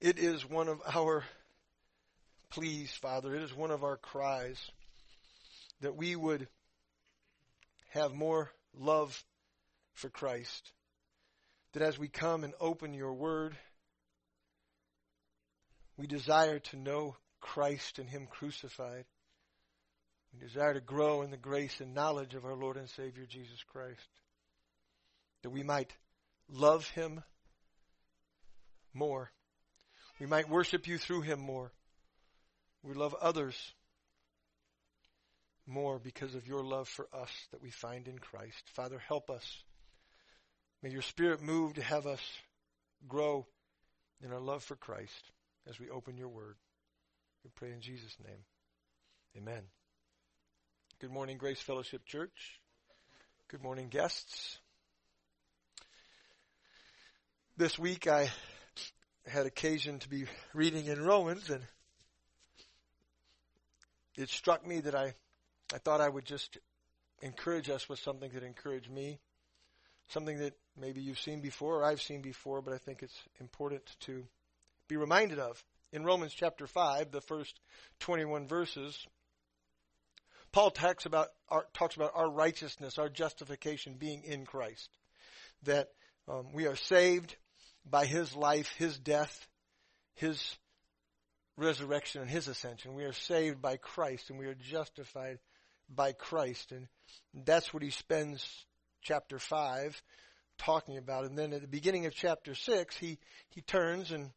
[0.00, 1.24] It is one of our
[2.50, 3.34] pleas, Father.
[3.34, 4.70] It is one of our cries
[5.80, 6.46] that we would
[7.90, 9.24] have more love
[9.94, 10.70] for Christ.
[11.72, 13.56] That as we come and open your word,
[15.96, 19.04] we desire to know Christ and Him crucified.
[20.32, 23.64] We desire to grow in the grace and knowledge of our Lord and Savior Jesus
[23.72, 24.08] Christ.
[25.42, 25.92] That we might
[26.48, 27.24] love Him
[28.94, 29.32] more.
[30.20, 31.72] We might worship you through Him more.
[32.82, 33.56] We love others
[35.66, 38.62] more because of your love for us that we find in Christ.
[38.74, 39.62] Father, help us.
[40.82, 42.20] May your Spirit move to have us
[43.06, 43.46] grow
[44.22, 45.30] in our love for Christ
[45.68, 46.56] as we open your word.
[47.44, 48.38] We pray in Jesus' name.
[49.36, 49.62] Amen.
[51.00, 52.60] Good morning, Grace Fellowship Church.
[53.48, 54.58] Good morning, guests.
[57.56, 58.30] This week I
[59.30, 60.24] had occasion to be
[60.54, 61.62] reading in Romans and
[64.16, 65.14] it struck me that I,
[65.72, 66.58] I thought I would just
[67.22, 69.20] encourage us with something that encouraged me.
[70.08, 73.82] Something that maybe you've seen before or I've seen before, but I think it's important
[74.00, 74.24] to
[74.88, 75.62] be reminded of.
[75.92, 77.60] In Romans chapter 5, the first
[78.00, 79.06] 21 verses,
[80.50, 84.88] Paul talks about our, talks about our righteousness, our justification being in Christ.
[85.64, 85.88] That
[86.26, 87.36] um, we are saved
[87.90, 89.46] by his life, his death,
[90.14, 90.56] his
[91.56, 92.94] resurrection, and his ascension.
[92.94, 95.38] We are saved by Christ and we are justified
[95.88, 96.72] by Christ.
[96.72, 96.88] And
[97.44, 98.46] that's what he spends
[99.02, 100.00] chapter 5
[100.58, 101.24] talking about.
[101.24, 103.18] And then at the beginning of chapter 6, he,
[103.50, 104.30] he turns and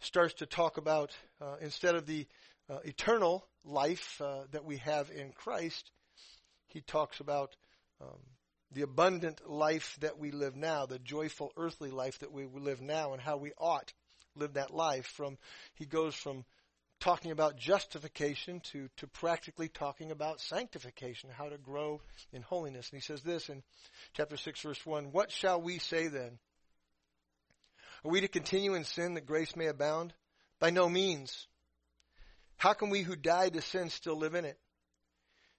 [0.00, 2.26] starts to talk about, uh, instead of the
[2.70, 5.90] uh, eternal life uh, that we have in Christ,
[6.66, 7.56] he talks about
[8.00, 8.18] um,
[8.72, 13.12] the abundant life that we live now, the joyful earthly life that we live now,
[13.12, 13.92] and how we ought
[14.36, 15.06] live that life.
[15.06, 15.38] From
[15.74, 16.44] he goes from
[17.00, 22.00] talking about justification to, to practically talking about sanctification, how to grow
[22.32, 22.90] in holiness.
[22.90, 23.62] And he says this in
[24.14, 26.38] chapter 6, verse 1 What shall we say then?
[28.04, 30.12] Are we to continue in sin that grace may abound?
[30.60, 31.46] By no means.
[32.56, 34.58] How can we who died to sin still live in it?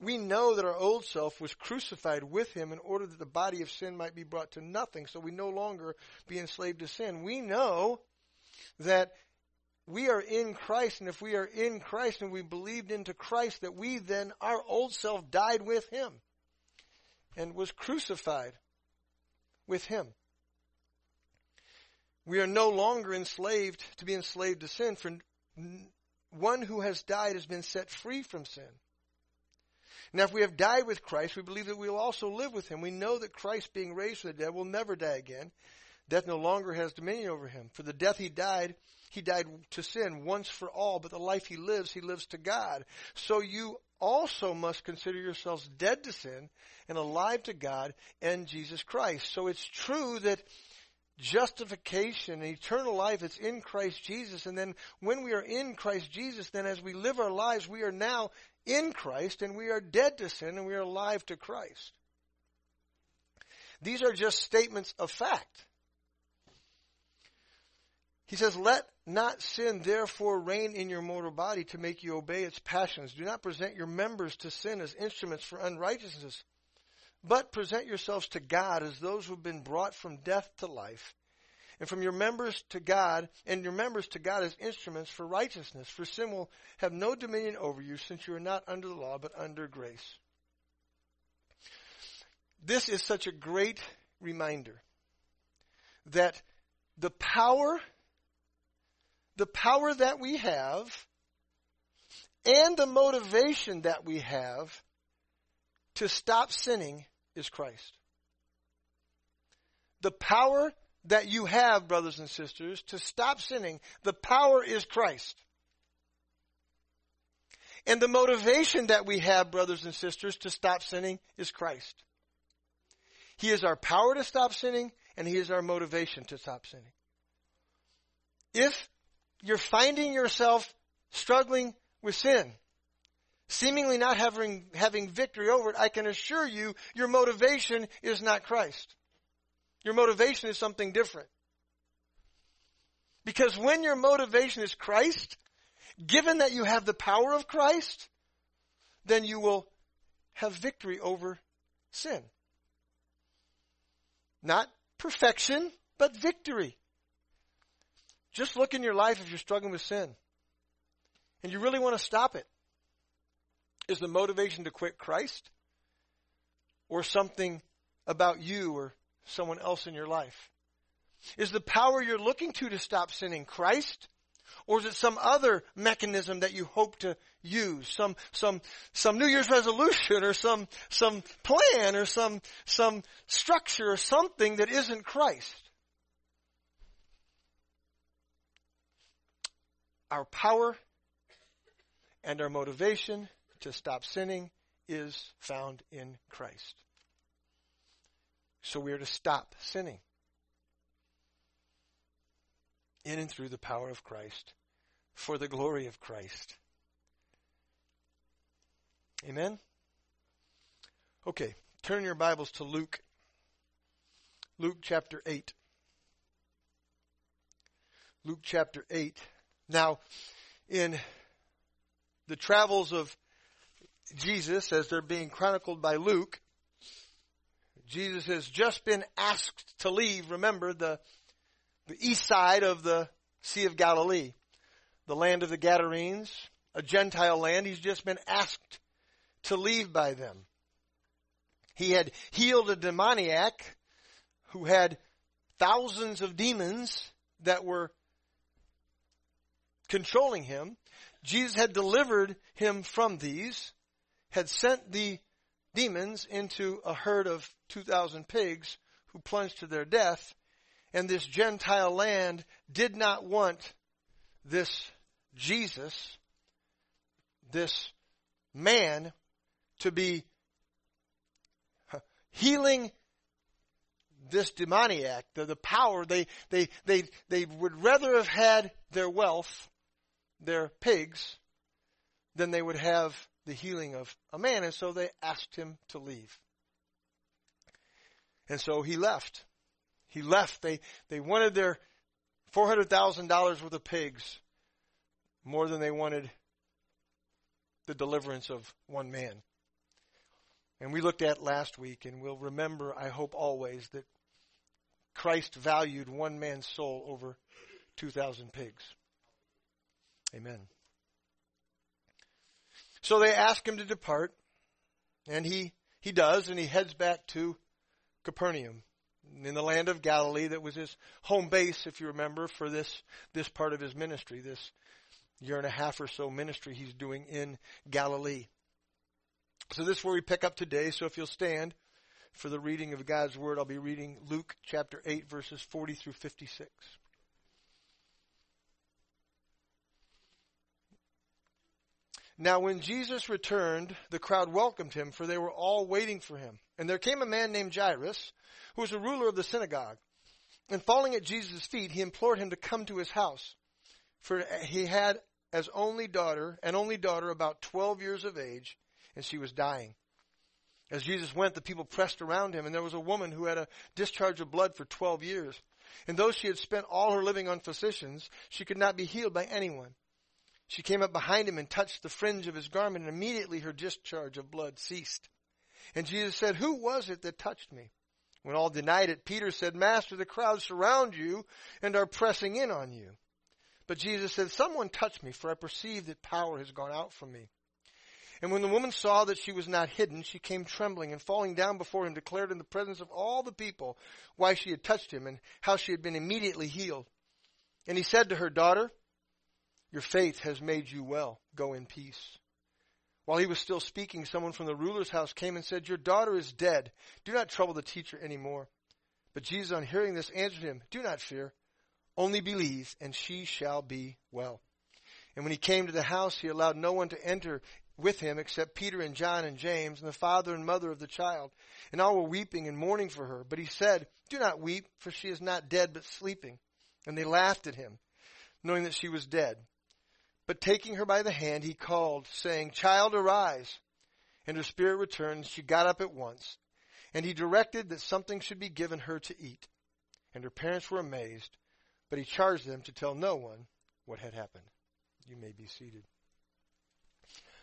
[0.00, 3.62] We know that our old self was crucified with him in order that the body
[3.62, 5.96] of sin might be brought to nothing, so we no longer
[6.26, 7.22] be enslaved to sin.
[7.22, 8.00] We know
[8.80, 9.12] that
[9.86, 13.60] we are in Christ, and if we are in Christ and we believed into Christ,
[13.60, 16.12] that we then, our old self died with him
[17.36, 18.52] and was crucified
[19.66, 20.06] with him.
[22.26, 25.12] We are no longer enslaved to be enslaved to sin, for
[26.30, 28.64] one who has died has been set free from sin.
[30.14, 32.68] Now, if we have died with Christ, we believe that we will also live with
[32.68, 32.80] him.
[32.80, 35.50] We know that Christ, being raised from the dead, will never die again.
[36.08, 37.68] Death no longer has dominion over him.
[37.72, 38.76] For the death he died,
[39.10, 42.38] he died to sin once for all, but the life he lives, he lives to
[42.38, 42.84] God.
[43.14, 46.48] So you also must consider yourselves dead to sin
[46.88, 47.92] and alive to God
[48.22, 49.32] and Jesus Christ.
[49.32, 50.40] So it's true that
[51.18, 56.10] justification and eternal life it's in Christ Jesus and then when we are in Christ
[56.10, 58.30] Jesus then as we live our lives we are now
[58.66, 61.92] in Christ and we are dead to sin and we are alive to Christ.
[63.82, 65.66] These are just statements of fact.
[68.26, 72.44] He says let not sin therefore reign in your mortal body to make you obey
[72.44, 73.12] its passions.
[73.12, 76.42] Do not present your members to sin as instruments for unrighteousness
[77.26, 81.14] but present yourselves to God as those who have been brought from death to life,
[81.80, 85.88] and from your members to God, and your members to God as instruments for righteousness.
[85.88, 89.18] For sin will have no dominion over you, since you are not under the law,
[89.18, 90.04] but under grace.
[92.64, 93.80] This is such a great
[94.20, 94.80] reminder
[96.12, 96.40] that
[96.98, 97.80] the power,
[99.36, 100.86] the power that we have,
[102.46, 104.82] and the motivation that we have
[105.96, 107.04] to stop sinning
[107.34, 107.92] is Christ.
[110.02, 110.72] The power
[111.06, 115.36] that you have, brothers and sisters, to stop sinning, the power is Christ.
[117.86, 121.94] And the motivation that we have, brothers and sisters, to stop sinning is Christ.
[123.36, 126.92] He is our power to stop sinning, and He is our motivation to stop sinning.
[128.54, 128.88] If
[129.42, 130.72] you're finding yourself
[131.10, 132.52] struggling with sin,
[133.48, 138.44] seemingly not having, having victory over it, I can assure you your motivation is not
[138.44, 138.94] Christ.
[139.84, 141.28] Your motivation is something different.
[143.24, 145.36] Because when your motivation is Christ,
[146.04, 148.08] given that you have the power of Christ,
[149.06, 149.66] then you will
[150.34, 151.38] have victory over
[151.90, 152.22] sin.
[154.42, 156.76] Not perfection, but victory.
[158.32, 160.14] Just look in your life if you're struggling with sin
[161.42, 162.46] and you really want to stop it.
[163.86, 165.50] Is the motivation to quit Christ
[166.88, 167.60] or something
[168.06, 168.94] about you or
[169.26, 170.50] someone else in your life?
[171.38, 174.08] Is the power you're looking to to stop sinning Christ?
[174.66, 177.88] Or is it some other mechanism that you hope to use?
[177.88, 178.60] Some, some,
[178.92, 184.70] some New Year's resolution or some, some plan or some, some structure or something that
[184.70, 185.54] isn't Christ?
[190.10, 190.76] Our power
[192.22, 193.28] and our motivation
[193.60, 194.50] to stop sinning
[194.88, 196.74] is found in Christ.
[198.66, 199.98] So we are to stop sinning
[203.04, 204.54] in and through the power of Christ
[205.12, 206.56] for the glory of Christ.
[209.28, 209.58] Amen?
[211.26, 213.00] Okay, turn your Bibles to Luke.
[214.58, 215.52] Luke chapter 8.
[218.24, 219.18] Luke chapter 8.
[219.68, 219.98] Now,
[220.70, 220.98] in
[222.28, 223.14] the travels of
[224.16, 226.40] Jesus, as they're being chronicled by Luke,
[227.86, 230.98] Jesus has just been asked to leave, remember, the
[231.86, 233.08] the east side of the
[233.42, 234.32] Sea of Galilee,
[235.06, 236.32] the land of the Gadarenes,
[236.74, 237.66] a Gentile land.
[237.66, 238.80] He's just been asked
[239.44, 240.46] to leave by them.
[241.74, 243.76] He had healed a demoniac
[244.50, 244.96] who had
[245.58, 247.10] thousands of demons
[247.42, 247.90] that were
[249.88, 250.76] controlling him.
[251.22, 253.72] Jesus had delivered him from these,
[254.30, 255.18] had sent the
[255.74, 258.78] demons into a herd of 2,000 pigs
[259.08, 260.34] who plunged to their death,
[260.92, 263.74] and this Gentile land did not want
[264.44, 264.90] this
[265.34, 266.18] Jesus,
[267.52, 267.92] this
[268.54, 269.12] man,
[269.80, 270.24] to be
[272.30, 272.90] healing
[274.30, 279.68] this demoniac, the, the power, they, they, they, they would rather have had their wealth,
[280.40, 281.36] their pigs,
[282.34, 283.14] than they would have
[283.46, 284.64] the healing of a man.
[284.64, 286.38] And so they asked him to leave.
[288.48, 289.44] And so he left.
[290.08, 290.62] He left.
[290.62, 291.78] They, they wanted their
[292.54, 294.40] $400,000 worth of pigs
[295.44, 296.30] more than they wanted
[297.86, 299.42] the deliverance of one man.
[300.80, 304.04] And we looked at last week, and we'll remember, I hope always, that
[305.14, 307.36] Christ valued one man's soul over
[307.96, 308.82] 2,000 pigs.
[310.34, 310.60] Amen.
[313.04, 314.32] So they ask him to depart,
[315.28, 317.54] and he, he does, and he heads back to
[318.24, 318.82] Capernaum
[319.44, 323.02] in the land of Galilee that was his home base, if you remember, for this,
[323.34, 324.72] this part of his ministry, this
[325.38, 327.58] year and a half or so ministry he's doing in
[327.90, 328.46] Galilee.
[329.72, 330.90] So this is where we pick up today.
[330.90, 331.74] So if you'll stand
[332.32, 336.14] for the reading of God's Word, I'll be reading Luke chapter 8 verses 40 through
[336.14, 336.70] 56.
[342.36, 346.58] Now when Jesus returned, the crowd welcomed him, for they were all waiting for him.
[346.78, 348.32] And there came a man named Jairus,
[348.74, 349.98] who was a ruler of the synagogue.
[350.68, 353.54] And falling at Jesus' feet, he implored him to come to his house.
[354.22, 355.20] For he had
[355.52, 358.76] as only daughter, an only daughter about 12 years of age,
[359.14, 359.94] and she was dying.
[360.90, 363.58] As Jesus went, the people pressed around him, and there was a woman who had
[363.58, 365.60] a discharge of blood for 12 years.
[366.08, 369.32] And though she had spent all her living on physicians, she could not be healed
[369.32, 369.94] by anyone.
[370.68, 373.72] She came up behind him and touched the fringe of his garment, and immediately her
[373.72, 375.28] discharge of blood ceased.
[375.94, 377.90] And Jesus said, Who was it that touched me?
[378.42, 381.46] When all denied it, Peter said, Master, the crowds surround you
[381.82, 383.10] and are pressing in on you.
[383.86, 387.32] But Jesus said, Someone touched me, for I perceive that power has gone out from
[387.32, 387.48] me.
[388.42, 391.54] And when the woman saw that she was not hidden, she came trembling and falling
[391.54, 393.96] down before him, declared in the presence of all the people
[394.36, 397.06] why she had touched him and how she had been immediately healed.
[397.86, 398.90] And he said to her, Daughter,
[399.94, 401.38] your faith has made you well.
[401.54, 402.18] Go in peace.
[403.26, 406.36] While he was still speaking, someone from the ruler's house came and said, Your daughter
[406.36, 406.90] is dead.
[407.24, 408.66] Do not trouble the teacher any more.
[409.34, 411.52] But Jesus, on hearing this, answered him, Do not fear.
[412.16, 414.60] Only believe, and she shall be well.
[415.36, 417.62] And when he came to the house, he allowed no one to enter
[417.96, 421.06] with him except Peter and John and James and the father and mother of the
[421.06, 421.52] child.
[421.92, 423.44] And all were weeping and mourning for her.
[423.48, 426.58] But he said, Do not weep, for she is not dead, but sleeping.
[427.06, 427.98] And they laughed at him,
[428.64, 429.56] knowing that she was dead.
[430.46, 433.78] But taking her by the hand, he called, saying, Child, arise.
[434.46, 435.46] And her spirit returned.
[435.46, 436.58] She got up at once.
[437.14, 439.66] And he directed that something should be given her to eat.
[440.34, 441.56] And her parents were amazed,
[442.10, 443.66] but he charged them to tell no one
[444.04, 444.64] what had happened.
[445.26, 446.02] You may be seated.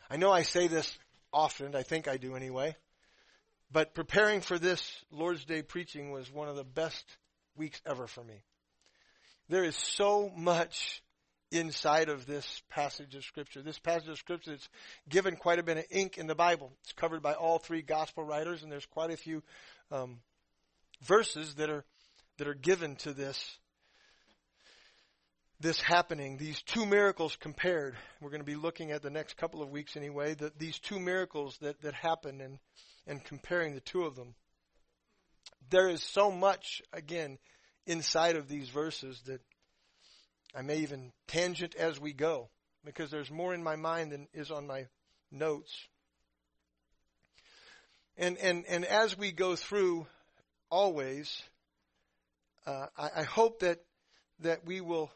[0.10, 0.98] I know I say this
[1.32, 2.76] often, I think I do anyway,
[3.72, 7.06] but preparing for this Lord's Day preaching was one of the best
[7.56, 8.44] weeks ever for me.
[9.48, 11.02] There is so much
[11.52, 13.62] inside of this passage of scripture.
[13.62, 14.70] This passage of scripture is
[15.10, 16.72] given quite a bit of ink in the Bible.
[16.84, 19.44] It's covered by all three gospel writers, and there's quite a few
[19.92, 20.20] um,
[21.04, 21.84] verses that are
[22.38, 23.58] that are given to this
[25.60, 26.38] this happening.
[26.38, 27.96] These two miracles compared.
[28.20, 30.34] We're going to be looking at the next couple of weeks anyway.
[30.34, 32.60] That these two miracles that that happen and
[33.06, 34.36] and comparing the two of them.
[35.70, 37.38] There is so much again
[37.86, 39.42] inside of these verses that
[40.56, 42.50] I may even tangent as we go
[42.84, 44.88] because there's more in my mind than is on my
[45.32, 45.72] notes.
[48.18, 50.08] And and and as we go through,
[50.70, 51.42] always,
[52.66, 53.80] uh, I, I hope that
[54.40, 55.12] that we will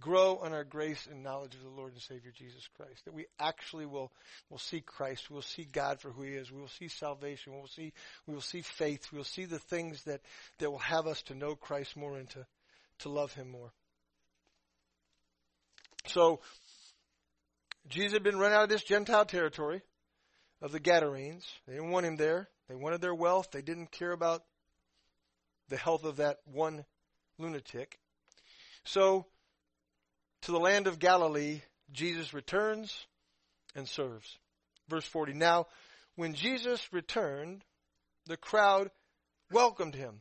[0.00, 3.04] grow in our grace and knowledge of the Lord and Savior Jesus Christ.
[3.04, 4.12] That we actually will
[4.48, 5.30] will see Christ.
[5.30, 6.50] We will see God for who He is.
[6.50, 7.52] We will see salvation.
[7.52, 7.92] We will see
[8.26, 9.12] we will see faith.
[9.12, 10.22] We will see the things that
[10.58, 12.46] that will have us to know Christ more and to
[13.00, 13.72] to love Him more.
[16.08, 16.40] So,
[17.88, 19.82] Jesus had been run out of this Gentile territory
[20.60, 21.46] of the Gadarenes.
[21.66, 22.48] They didn't want him there.
[22.68, 23.50] They wanted their wealth.
[23.50, 24.42] They didn't care about
[25.68, 26.84] the health of that one
[27.38, 27.98] lunatic.
[28.84, 29.26] So,
[30.42, 31.62] to the land of Galilee,
[31.92, 33.06] Jesus returns
[33.74, 34.38] and serves.
[34.88, 35.34] Verse 40.
[35.34, 35.66] Now,
[36.16, 37.64] when Jesus returned,
[38.26, 38.90] the crowd
[39.50, 40.20] welcomed him,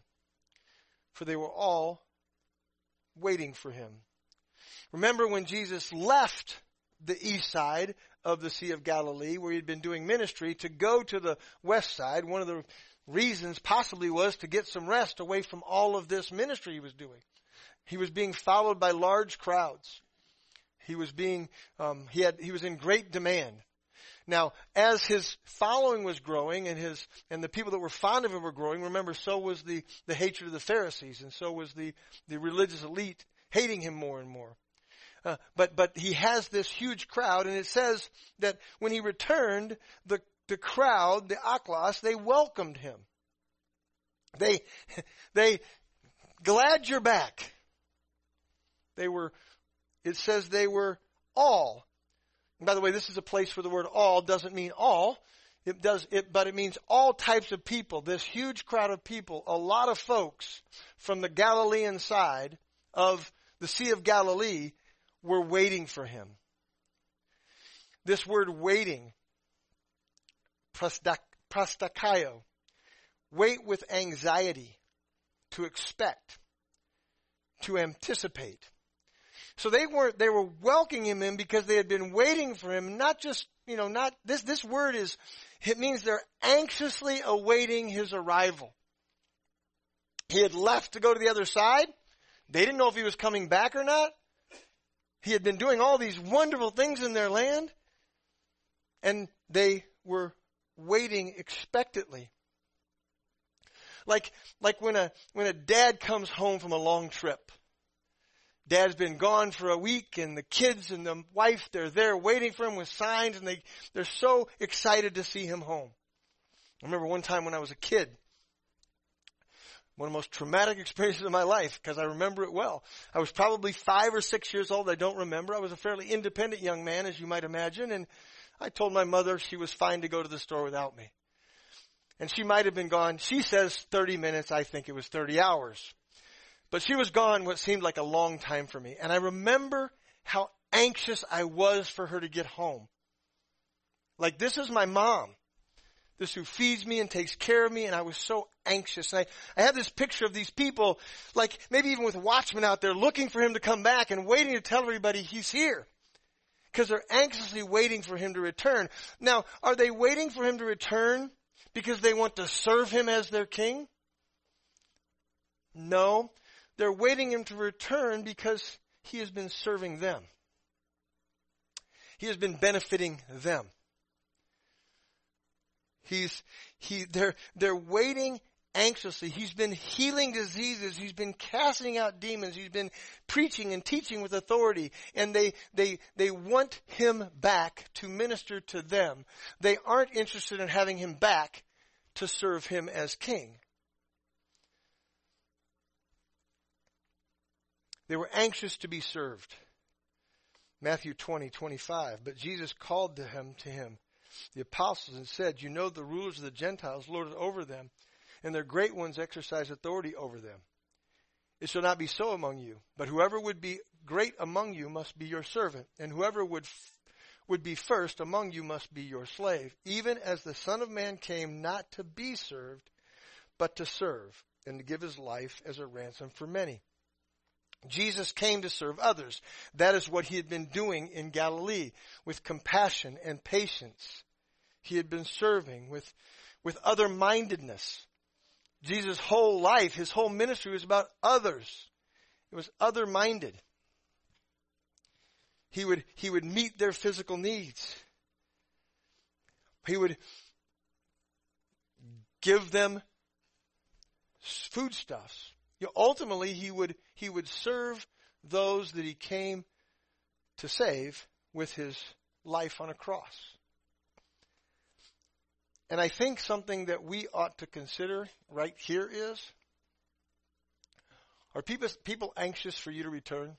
[1.13, 2.01] for they were all
[3.19, 3.89] waiting for him.
[4.91, 6.59] Remember when Jesus left
[7.03, 11.03] the east side of the Sea of Galilee, where he'd been doing ministry, to go
[11.03, 12.63] to the west side, one of the
[13.05, 16.93] reasons possibly was to get some rest away from all of this ministry he was
[16.93, 17.19] doing.
[17.85, 20.01] He was being followed by large crowds.
[20.85, 23.55] He was being, um, he had, he was in great demand.
[24.25, 28.33] Now, as his following was growing and his, and the people that were fond of
[28.33, 31.71] him were growing, remember, so was the, the hatred of the Pharisees and so was
[31.73, 31.93] the,
[32.27, 34.57] the religious elite hating him more and more.
[35.27, 39.75] Uh, but but he has this huge crowd, and it says that when he returned,
[40.05, 42.95] the the crowd, the ochlos, they welcomed him.
[44.39, 44.61] They
[45.33, 45.59] they
[46.41, 47.51] glad you're back.
[48.95, 49.33] They were.
[50.05, 50.97] It says they were
[51.35, 51.85] all.
[52.61, 55.17] And by the way, this is a place where the word all doesn't mean all.
[55.65, 57.99] It does it, but it means all types of people.
[57.99, 60.61] This huge crowd of people, a lot of folks
[60.99, 62.57] from the Galilean side
[62.93, 63.29] of
[63.59, 64.71] the Sea of Galilee
[65.27, 66.27] were waiting for him.
[68.05, 69.13] This word waiting,
[70.73, 72.41] prostakaio,
[73.31, 74.77] wait with anxiety,
[75.51, 76.39] to expect,
[77.61, 78.59] to anticipate.
[79.57, 82.97] So they weren't, they were welcoming him in because they had been waiting for him,
[82.97, 85.17] not just, you know, not, this, this word is,
[85.65, 88.73] it means they're anxiously awaiting his arrival.
[90.29, 91.87] He had left to go to the other side.
[92.49, 94.11] They didn't know if he was coming back or not.
[95.21, 97.71] He had been doing all these wonderful things in their land,
[99.03, 100.33] and they were
[100.77, 102.29] waiting expectantly.
[104.05, 104.31] Like,
[104.61, 107.51] like when a, when a dad comes home from a long trip.
[108.67, 112.51] Dad's been gone for a week and the kids and the wife, they're there waiting
[112.51, 113.61] for him with signs and they,
[113.93, 115.89] they're so excited to see him home.
[116.83, 118.09] I remember one time when I was a kid,
[119.97, 122.83] one of the most traumatic experiences of my life because I remember it well.
[123.13, 124.89] I was probably five or six years old.
[124.89, 125.53] I don't remember.
[125.53, 128.07] I was a fairly independent young man, as you might imagine, and
[128.59, 131.11] I told my mother she was fine to go to the store without me.
[132.19, 133.17] And she might have been gone.
[133.17, 134.51] She says 30 minutes.
[134.51, 135.93] I think it was 30 hours.
[136.71, 138.95] But she was gone what seemed like a long time for me.
[138.99, 139.91] And I remember
[140.23, 142.87] how anxious I was for her to get home.
[144.17, 145.29] Like, this is my mom
[146.19, 149.13] this who feeds me and takes care of me, and I was so anxious.
[149.13, 150.99] And I, I had this picture of these people,
[151.35, 154.53] like maybe even with watchmen out there looking for him to come back and waiting
[154.53, 155.87] to tell everybody he's here.
[156.71, 158.89] Because they're anxiously waiting for him to return.
[159.19, 161.31] Now, are they waiting for him to return
[161.73, 163.87] because they want to serve him as their king?
[165.73, 166.31] No.
[166.77, 170.21] They're waiting him to return because he has been serving them.
[172.17, 173.67] He has been benefiting them.
[176.07, 176.43] He's,
[176.79, 178.39] he, they're, they're waiting
[178.75, 179.29] anxiously.
[179.29, 180.95] He's been healing diseases.
[180.95, 182.55] He's been casting out demons.
[182.55, 182.91] He's been
[183.27, 184.91] preaching and teaching with authority.
[185.15, 189.25] And they, they, they want him back to minister to them.
[189.59, 191.63] They aren't interested in having him back
[192.15, 193.57] to serve him as king.
[198.07, 199.53] They were anxious to be served.
[200.81, 202.19] Matthew 20, 25.
[202.23, 203.97] But Jesus called to him, to him,
[204.53, 207.89] the apostles and said, You know the rulers of the Gentiles lord over them,
[208.43, 210.59] and their great ones exercise authority over them.
[211.59, 215.17] It shall not be so among you, but whoever would be great among you must
[215.17, 216.91] be your servant, and whoever would f-
[217.47, 221.17] would be first among you must be your slave, even as the Son of Man
[221.17, 222.89] came not to be served,
[223.57, 226.81] but to serve, and to give his life as a ransom for many.
[227.87, 229.41] Jesus came to serve others.
[229.75, 231.91] That is what he had been doing in Galilee
[232.25, 234.23] with compassion and patience.
[234.87, 236.13] He had been serving with,
[236.63, 238.05] with other mindedness.
[238.83, 241.87] Jesus' whole life, his whole ministry was about others.
[242.51, 243.53] It was other minded.
[245.69, 247.95] He would, he would meet their physical needs.
[249.85, 250.17] He would
[252.41, 253.01] give them
[254.39, 255.51] foodstuffs.
[255.79, 258.05] You know, ultimately, he would, he would serve
[258.43, 259.65] those that he came
[260.57, 261.97] to save with his
[262.43, 263.56] life on a cross.
[265.89, 269.41] And I think something that we ought to consider right here is,
[271.55, 273.55] are people, people anxious for you to return?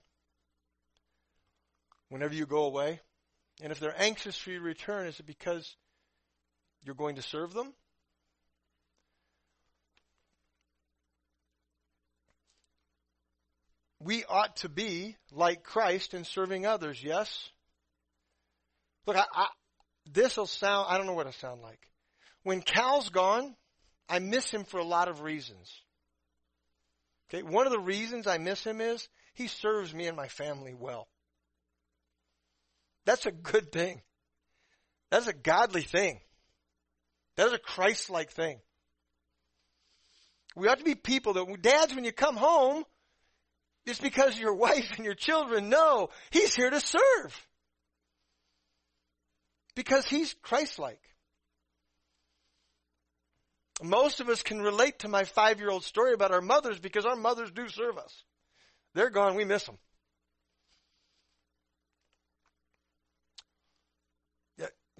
[2.11, 3.01] Whenever you go away?
[3.63, 5.77] And if they're anxious for you to return, is it because
[6.85, 7.73] you're going to serve them?
[14.01, 17.51] we ought to be like Christ in serving others, yes?
[19.07, 19.47] Look, I, I,
[20.11, 21.88] this will sound, I don't know what it'll sound like.
[22.49, 23.55] When Cal's gone,
[24.09, 25.71] I miss him for a lot of reasons.
[27.29, 30.73] Okay, one of the reasons I miss him is he serves me and my family
[30.73, 31.09] well.
[33.05, 34.01] That's a good thing.
[35.11, 36.21] That's a godly thing.
[37.37, 38.61] That is a Christ-like thing.
[40.57, 42.83] We ought to be people that, dads, when you come home,
[43.85, 47.47] it's because your wife and your children know he's here to serve.
[49.75, 51.03] Because he's Christ-like.
[53.83, 57.51] Most of us can relate to my five-year-old story about our mothers because our mothers
[57.51, 58.25] do serve us.
[58.95, 59.79] They're gone, we miss them.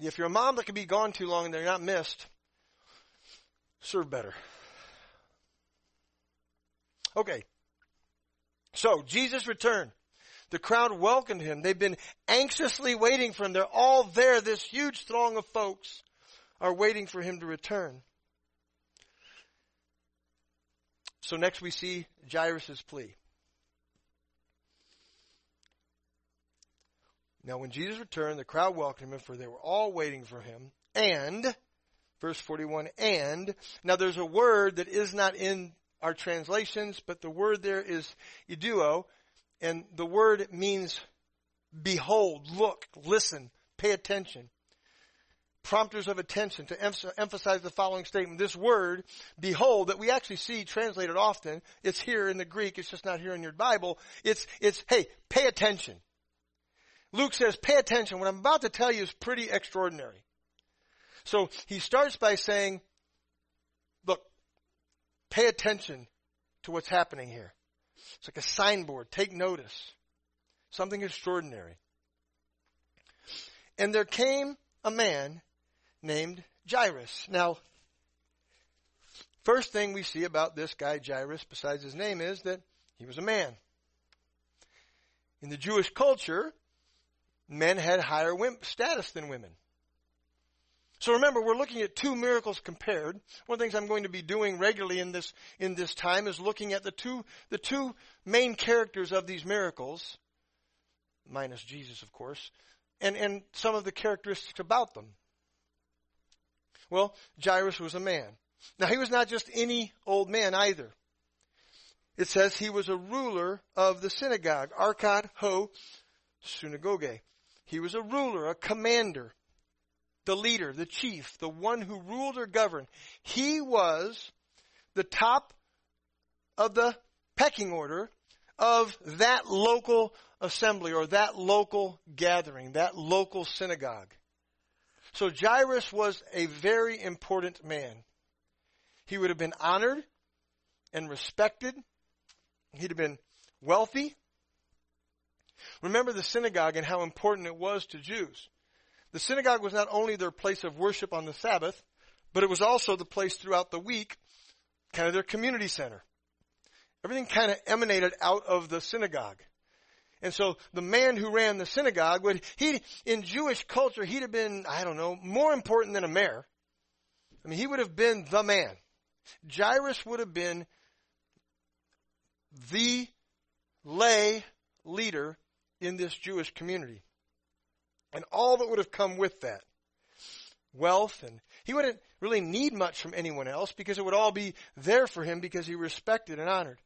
[0.01, 2.25] If you're a mom that can be gone too long and they're not missed,
[3.81, 4.33] serve better.
[7.17, 7.43] Okay,
[8.73, 9.91] so Jesus returned.
[10.51, 11.61] The crowd welcomed him.
[11.61, 11.97] They've been
[12.29, 13.51] anxiously waiting for him.
[13.51, 14.39] They're all there.
[14.39, 16.01] This huge throng of folks
[16.61, 18.01] are waiting for him to return.
[21.29, 23.13] So next we see Jairus' plea.
[27.43, 30.71] Now when Jesus returned, the crowd welcomed him, for they were all waiting for him.
[30.95, 31.55] And,
[32.19, 37.29] verse 41, and, now there's a word that is not in our translations, but the
[37.29, 38.11] word there is
[38.49, 39.05] idou,
[39.61, 40.99] and the word means
[41.79, 44.49] behold, look, listen, pay attention.
[45.69, 46.81] Prompters of attention to
[47.17, 48.39] emphasize the following statement.
[48.39, 49.03] This word,
[49.39, 53.19] behold, that we actually see translated often, it's here in the Greek, it's just not
[53.19, 53.99] here in your Bible.
[54.23, 55.95] It's, it's, hey, pay attention.
[57.13, 58.19] Luke says, pay attention.
[58.19, 60.23] What I'm about to tell you is pretty extraordinary.
[61.23, 62.81] So he starts by saying,
[64.07, 64.21] look,
[65.29, 66.07] Pay attention
[66.63, 67.53] to what's happening here.
[68.17, 69.11] It's like a signboard.
[69.11, 69.93] Take notice.
[70.71, 71.77] Something extraordinary.
[73.77, 75.41] And there came a man
[76.01, 77.27] named Jairus.
[77.29, 77.57] Now,
[79.43, 82.61] first thing we see about this guy Jairus, besides his name, is that
[82.97, 83.53] he was a man.
[85.41, 86.53] In the Jewish culture,
[87.47, 89.51] men had higher status than women.
[90.99, 93.15] So remember, we're looking at two miracles compared.
[93.45, 96.27] One of the things I'm going to be doing regularly in this, in this time
[96.27, 100.17] is looking at the two, the two main characters of these miracles,
[101.29, 102.51] minus Jesus, of course,
[102.99, 105.05] and, and some of the characteristics about them.
[106.89, 108.27] Well, Jairus was a man.
[108.79, 110.91] Now, he was not just any old man either.
[112.17, 115.69] It says he was a ruler of the synagogue, Arkad Ho
[116.41, 117.19] Synagogue.
[117.65, 119.33] He was a ruler, a commander
[120.29, 122.85] the leader, the chief, the one who ruled or governed.
[123.23, 124.31] He was
[124.93, 125.55] the top
[126.55, 126.95] of the
[127.35, 128.11] pecking order
[128.59, 134.13] of that local assembly or that local gathering, that local synagogue.
[135.13, 138.03] So Jairus was a very important man.
[139.05, 140.03] He would have been honored
[140.93, 141.75] and respected.
[142.73, 143.17] He'd have been
[143.61, 144.15] wealthy.
[145.81, 148.49] Remember the synagogue and how important it was to Jews.
[149.11, 151.81] The synagogue was not only their place of worship on the Sabbath,
[152.33, 154.17] but it was also the place throughout the week,
[154.93, 156.03] kind of their community center.
[157.03, 159.37] Everything kind of emanated out of the synagogue.
[160.21, 164.31] And so the man who ran the synagogue would, he, in Jewish culture, he'd have
[164.31, 166.45] been, I don't know, more important than a mayor.
[167.43, 168.75] I mean, he would have been the man.
[169.49, 170.65] Jairus would have been
[172.71, 173.07] the
[173.85, 174.43] lay
[174.83, 175.37] leader
[175.79, 177.01] in this Jewish community.
[178.11, 179.61] And all that would have come with that.
[180.73, 184.53] Wealth and he wouldn't really need much from anyone else because it would all be
[184.77, 186.77] there for him because he respected and honored.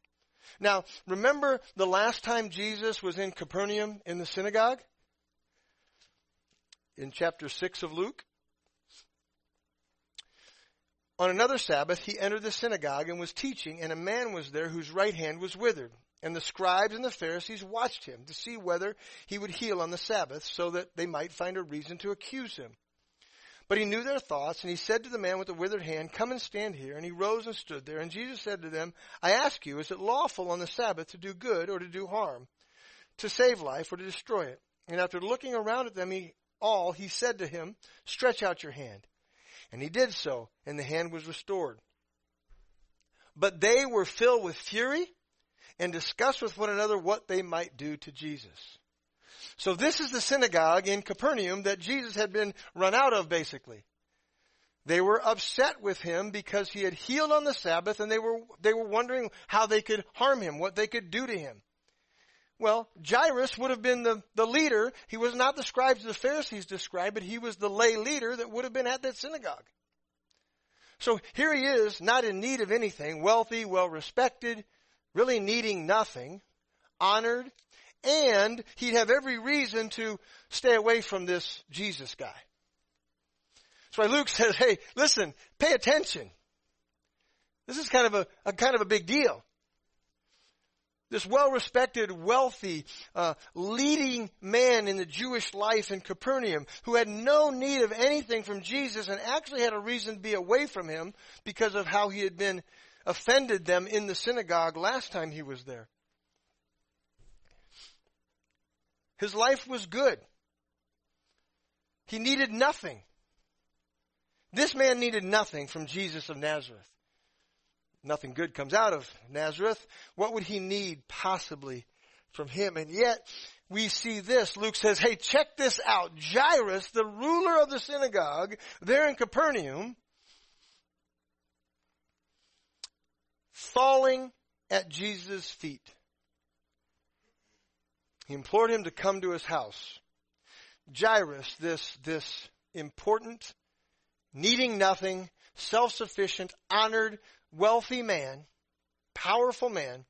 [0.60, 4.80] Now, remember the last time Jesus was in Capernaum in the synagogue?
[6.96, 8.24] In chapter 6 of Luke?
[11.18, 14.68] On another Sabbath, he entered the synagogue and was teaching, and a man was there
[14.68, 15.92] whose right hand was withered.
[16.22, 19.90] And the scribes and the Pharisees watched him to see whether he would heal on
[19.90, 22.72] the Sabbath so that they might find a reason to accuse him.
[23.66, 26.12] But he knew their thoughts, and he said to the man with the withered hand,
[26.12, 26.96] Come and stand here.
[26.96, 27.98] And he rose and stood there.
[27.98, 31.18] And Jesus said to them, I ask you, is it lawful on the Sabbath to
[31.18, 32.46] do good or to do harm,
[33.18, 34.60] to save life or to destroy it?
[34.86, 37.74] And after looking around at them he, all, he said to him,
[38.04, 39.06] Stretch out your hand.
[39.72, 41.78] And he did so, and the hand was restored.
[43.34, 45.06] But they were filled with fury
[45.78, 48.78] and discussed with one another what they might do to Jesus.
[49.56, 53.84] So this is the synagogue in Capernaum that Jesus had been run out of basically.
[54.86, 58.40] They were upset with him because he had healed on the Sabbath and they were,
[58.60, 61.62] they were wondering how they could harm him, what they could do to him.
[62.58, 64.92] Well, Jairus would have been the, the leader.
[65.08, 68.50] He was not the scribes the Pharisees described, but he was the lay leader that
[68.50, 69.64] would have been at that synagogue.
[70.98, 74.64] So here he is, not in need of anything, wealthy, well respected,
[75.14, 76.40] really needing nothing,
[77.00, 77.50] honored,
[78.06, 82.34] and he'd have every reason to stay away from this Jesus guy.
[83.96, 86.30] That's why Luke says, hey, listen, pay attention.
[87.66, 89.42] This is kind of a, a kind of a big deal.
[91.10, 97.50] This well-respected, wealthy, uh, leading man in the Jewish life in Capernaum who had no
[97.50, 101.14] need of anything from Jesus and actually had a reason to be away from him
[101.44, 102.62] because of how he had been
[103.06, 105.88] offended them in the synagogue last time he was there.
[109.24, 110.18] His life was good.
[112.08, 113.00] He needed nothing.
[114.52, 116.90] This man needed nothing from Jesus of Nazareth.
[118.02, 119.82] Nothing good comes out of Nazareth.
[120.14, 121.86] What would he need possibly
[122.32, 122.76] from him?
[122.76, 123.18] And yet,
[123.70, 124.58] we see this.
[124.58, 126.10] Luke says, hey, check this out.
[126.20, 129.96] Jairus, the ruler of the synagogue, there in Capernaum,
[133.52, 134.32] falling
[134.68, 135.93] at Jesus' feet.
[138.24, 139.98] He implored him to come to his house.
[140.98, 143.54] Jairus, this, this important,
[144.32, 147.18] needing nothing, self-sufficient, honored,
[147.52, 148.44] wealthy man,
[149.14, 150.04] powerful man,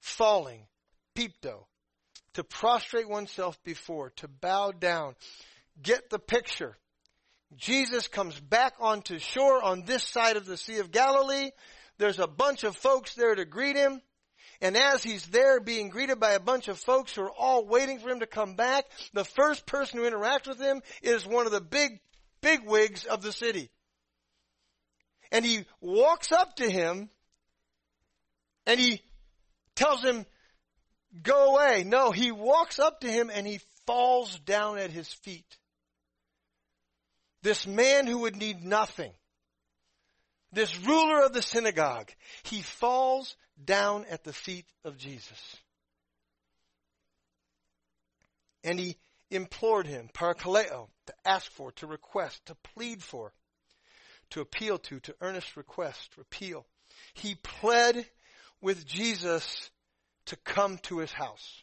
[0.00, 0.66] falling,
[1.16, 1.64] pipto,
[2.34, 5.14] to prostrate oneself before, to bow down.
[5.80, 6.76] Get the picture.
[7.56, 11.50] Jesus comes back onto shore on this side of the Sea of Galilee.
[11.98, 14.00] There's a bunch of folks there to greet him.
[14.62, 17.98] And as he's there being greeted by a bunch of folks who are all waiting
[17.98, 21.52] for him to come back, the first person who interacts with him is one of
[21.52, 21.98] the big,
[22.40, 23.70] big wigs of the city.
[25.32, 27.10] And he walks up to him
[28.64, 29.02] and he
[29.74, 30.24] tells him,
[31.24, 31.82] go away.
[31.84, 35.58] No, he walks up to him and he falls down at his feet.
[37.42, 39.10] This man who would need nothing.
[40.52, 42.10] This ruler of the synagogue.
[42.42, 45.56] He falls down at the feet of Jesus.
[48.62, 48.96] And he
[49.30, 53.32] implored him, parakaleo, to ask for, to request, to plead for,
[54.30, 56.66] to appeal to, to earnest request, appeal.
[57.14, 58.04] He pled
[58.60, 59.70] with Jesus
[60.26, 61.62] to come to his house.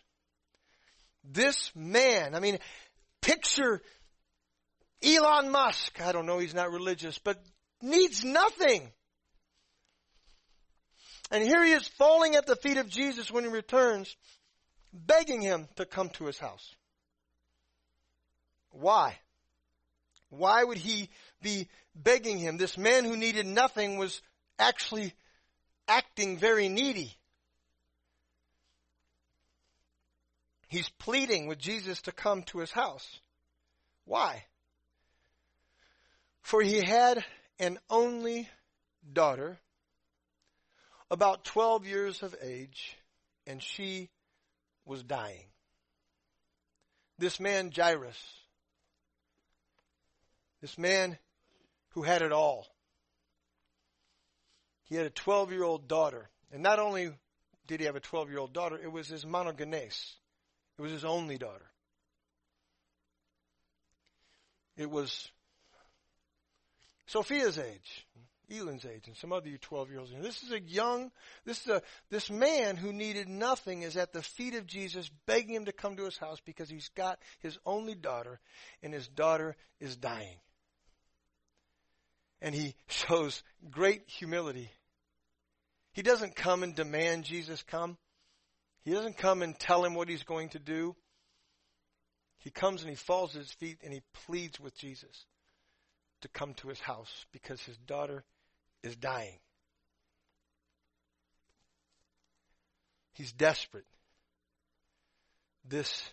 [1.24, 2.58] This man, I mean,
[3.22, 3.82] picture
[5.04, 7.42] Elon Musk, I don't know, he's not religious, but
[7.82, 8.92] needs nothing.
[11.32, 14.16] And here he is falling at the feet of Jesus when he returns,
[14.92, 16.76] begging him to come to his house.
[18.72, 19.18] Why?
[20.30, 21.10] Why would he
[21.42, 22.58] be begging him?
[22.58, 24.22] This man who needed nothing was
[24.58, 25.14] actually
[25.88, 27.16] acting very needy.
[30.68, 33.20] He's pleading with Jesus to come to his house.
[34.06, 34.44] Why?
[36.42, 37.24] For he had
[37.60, 38.48] an only
[39.12, 39.60] daughter
[41.12, 42.98] about 12 years of age,
[43.46, 44.10] and she
[44.86, 45.46] was dying.
[47.18, 48.18] This man, Jairus,
[50.62, 51.18] this man
[51.90, 52.68] who had it all,
[54.86, 56.30] he had a 12 year old daughter.
[56.52, 57.12] And not only
[57.68, 60.16] did he have a 12 year old daughter, it was his monogenes.
[60.78, 61.66] It was his only daughter.
[64.78, 65.30] It was
[67.10, 68.08] Sophia's age,
[68.56, 70.12] Elon's age, and some other you 12 year olds.
[70.22, 71.12] This is a young,
[71.44, 75.56] this is a, this man who needed nothing is at the feet of Jesus begging
[75.56, 78.40] him to come to his house because he's got his only daughter
[78.84, 80.38] and his daughter is dying.
[82.44, 83.42] And he shows
[83.72, 84.70] great humility.
[85.94, 87.98] He doesn't come and demand Jesus come.
[88.84, 90.96] He doesn't come and tell him what he's going to do.
[92.38, 95.26] He comes and he falls at his feet and he pleads with Jesus
[96.22, 98.24] to come to his house because his daughter
[98.84, 99.40] is dying.
[103.14, 103.86] He's desperate.
[105.68, 106.04] This,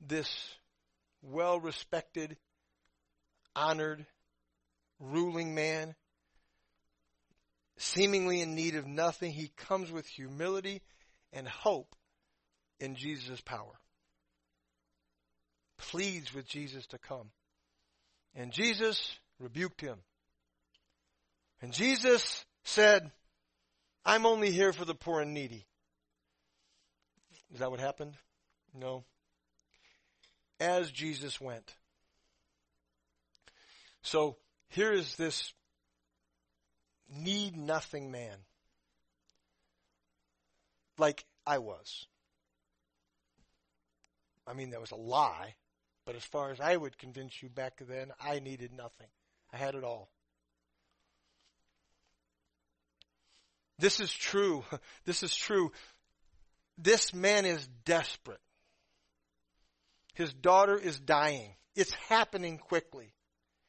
[0.00, 0.28] this
[1.22, 2.36] well respected,
[3.54, 4.04] honored,
[4.98, 5.94] ruling man,
[7.76, 10.82] seemingly in need of nothing, he comes with humility
[11.32, 11.94] and hope
[12.80, 13.78] in Jesus' power.
[15.78, 17.30] Pleads with Jesus to come.
[18.34, 19.98] And Jesus rebuked him.
[21.62, 23.12] And Jesus said,
[24.04, 25.66] I'm only here for the poor and needy.
[27.52, 28.14] Is that what happened?
[28.74, 29.04] No.
[30.58, 31.74] As Jesus went.
[34.02, 34.36] So
[34.68, 35.52] here is this
[37.08, 38.36] need nothing man.
[40.98, 42.06] Like I was.
[44.46, 45.54] I mean, that was a lie,
[46.04, 49.08] but as far as I would convince you back then, I needed nothing.
[49.54, 50.08] I had it all.
[53.78, 54.64] This is true.
[55.04, 55.70] This is true.
[56.76, 58.40] This man is desperate.
[60.14, 61.54] His daughter is dying.
[61.76, 63.14] It's happening quickly.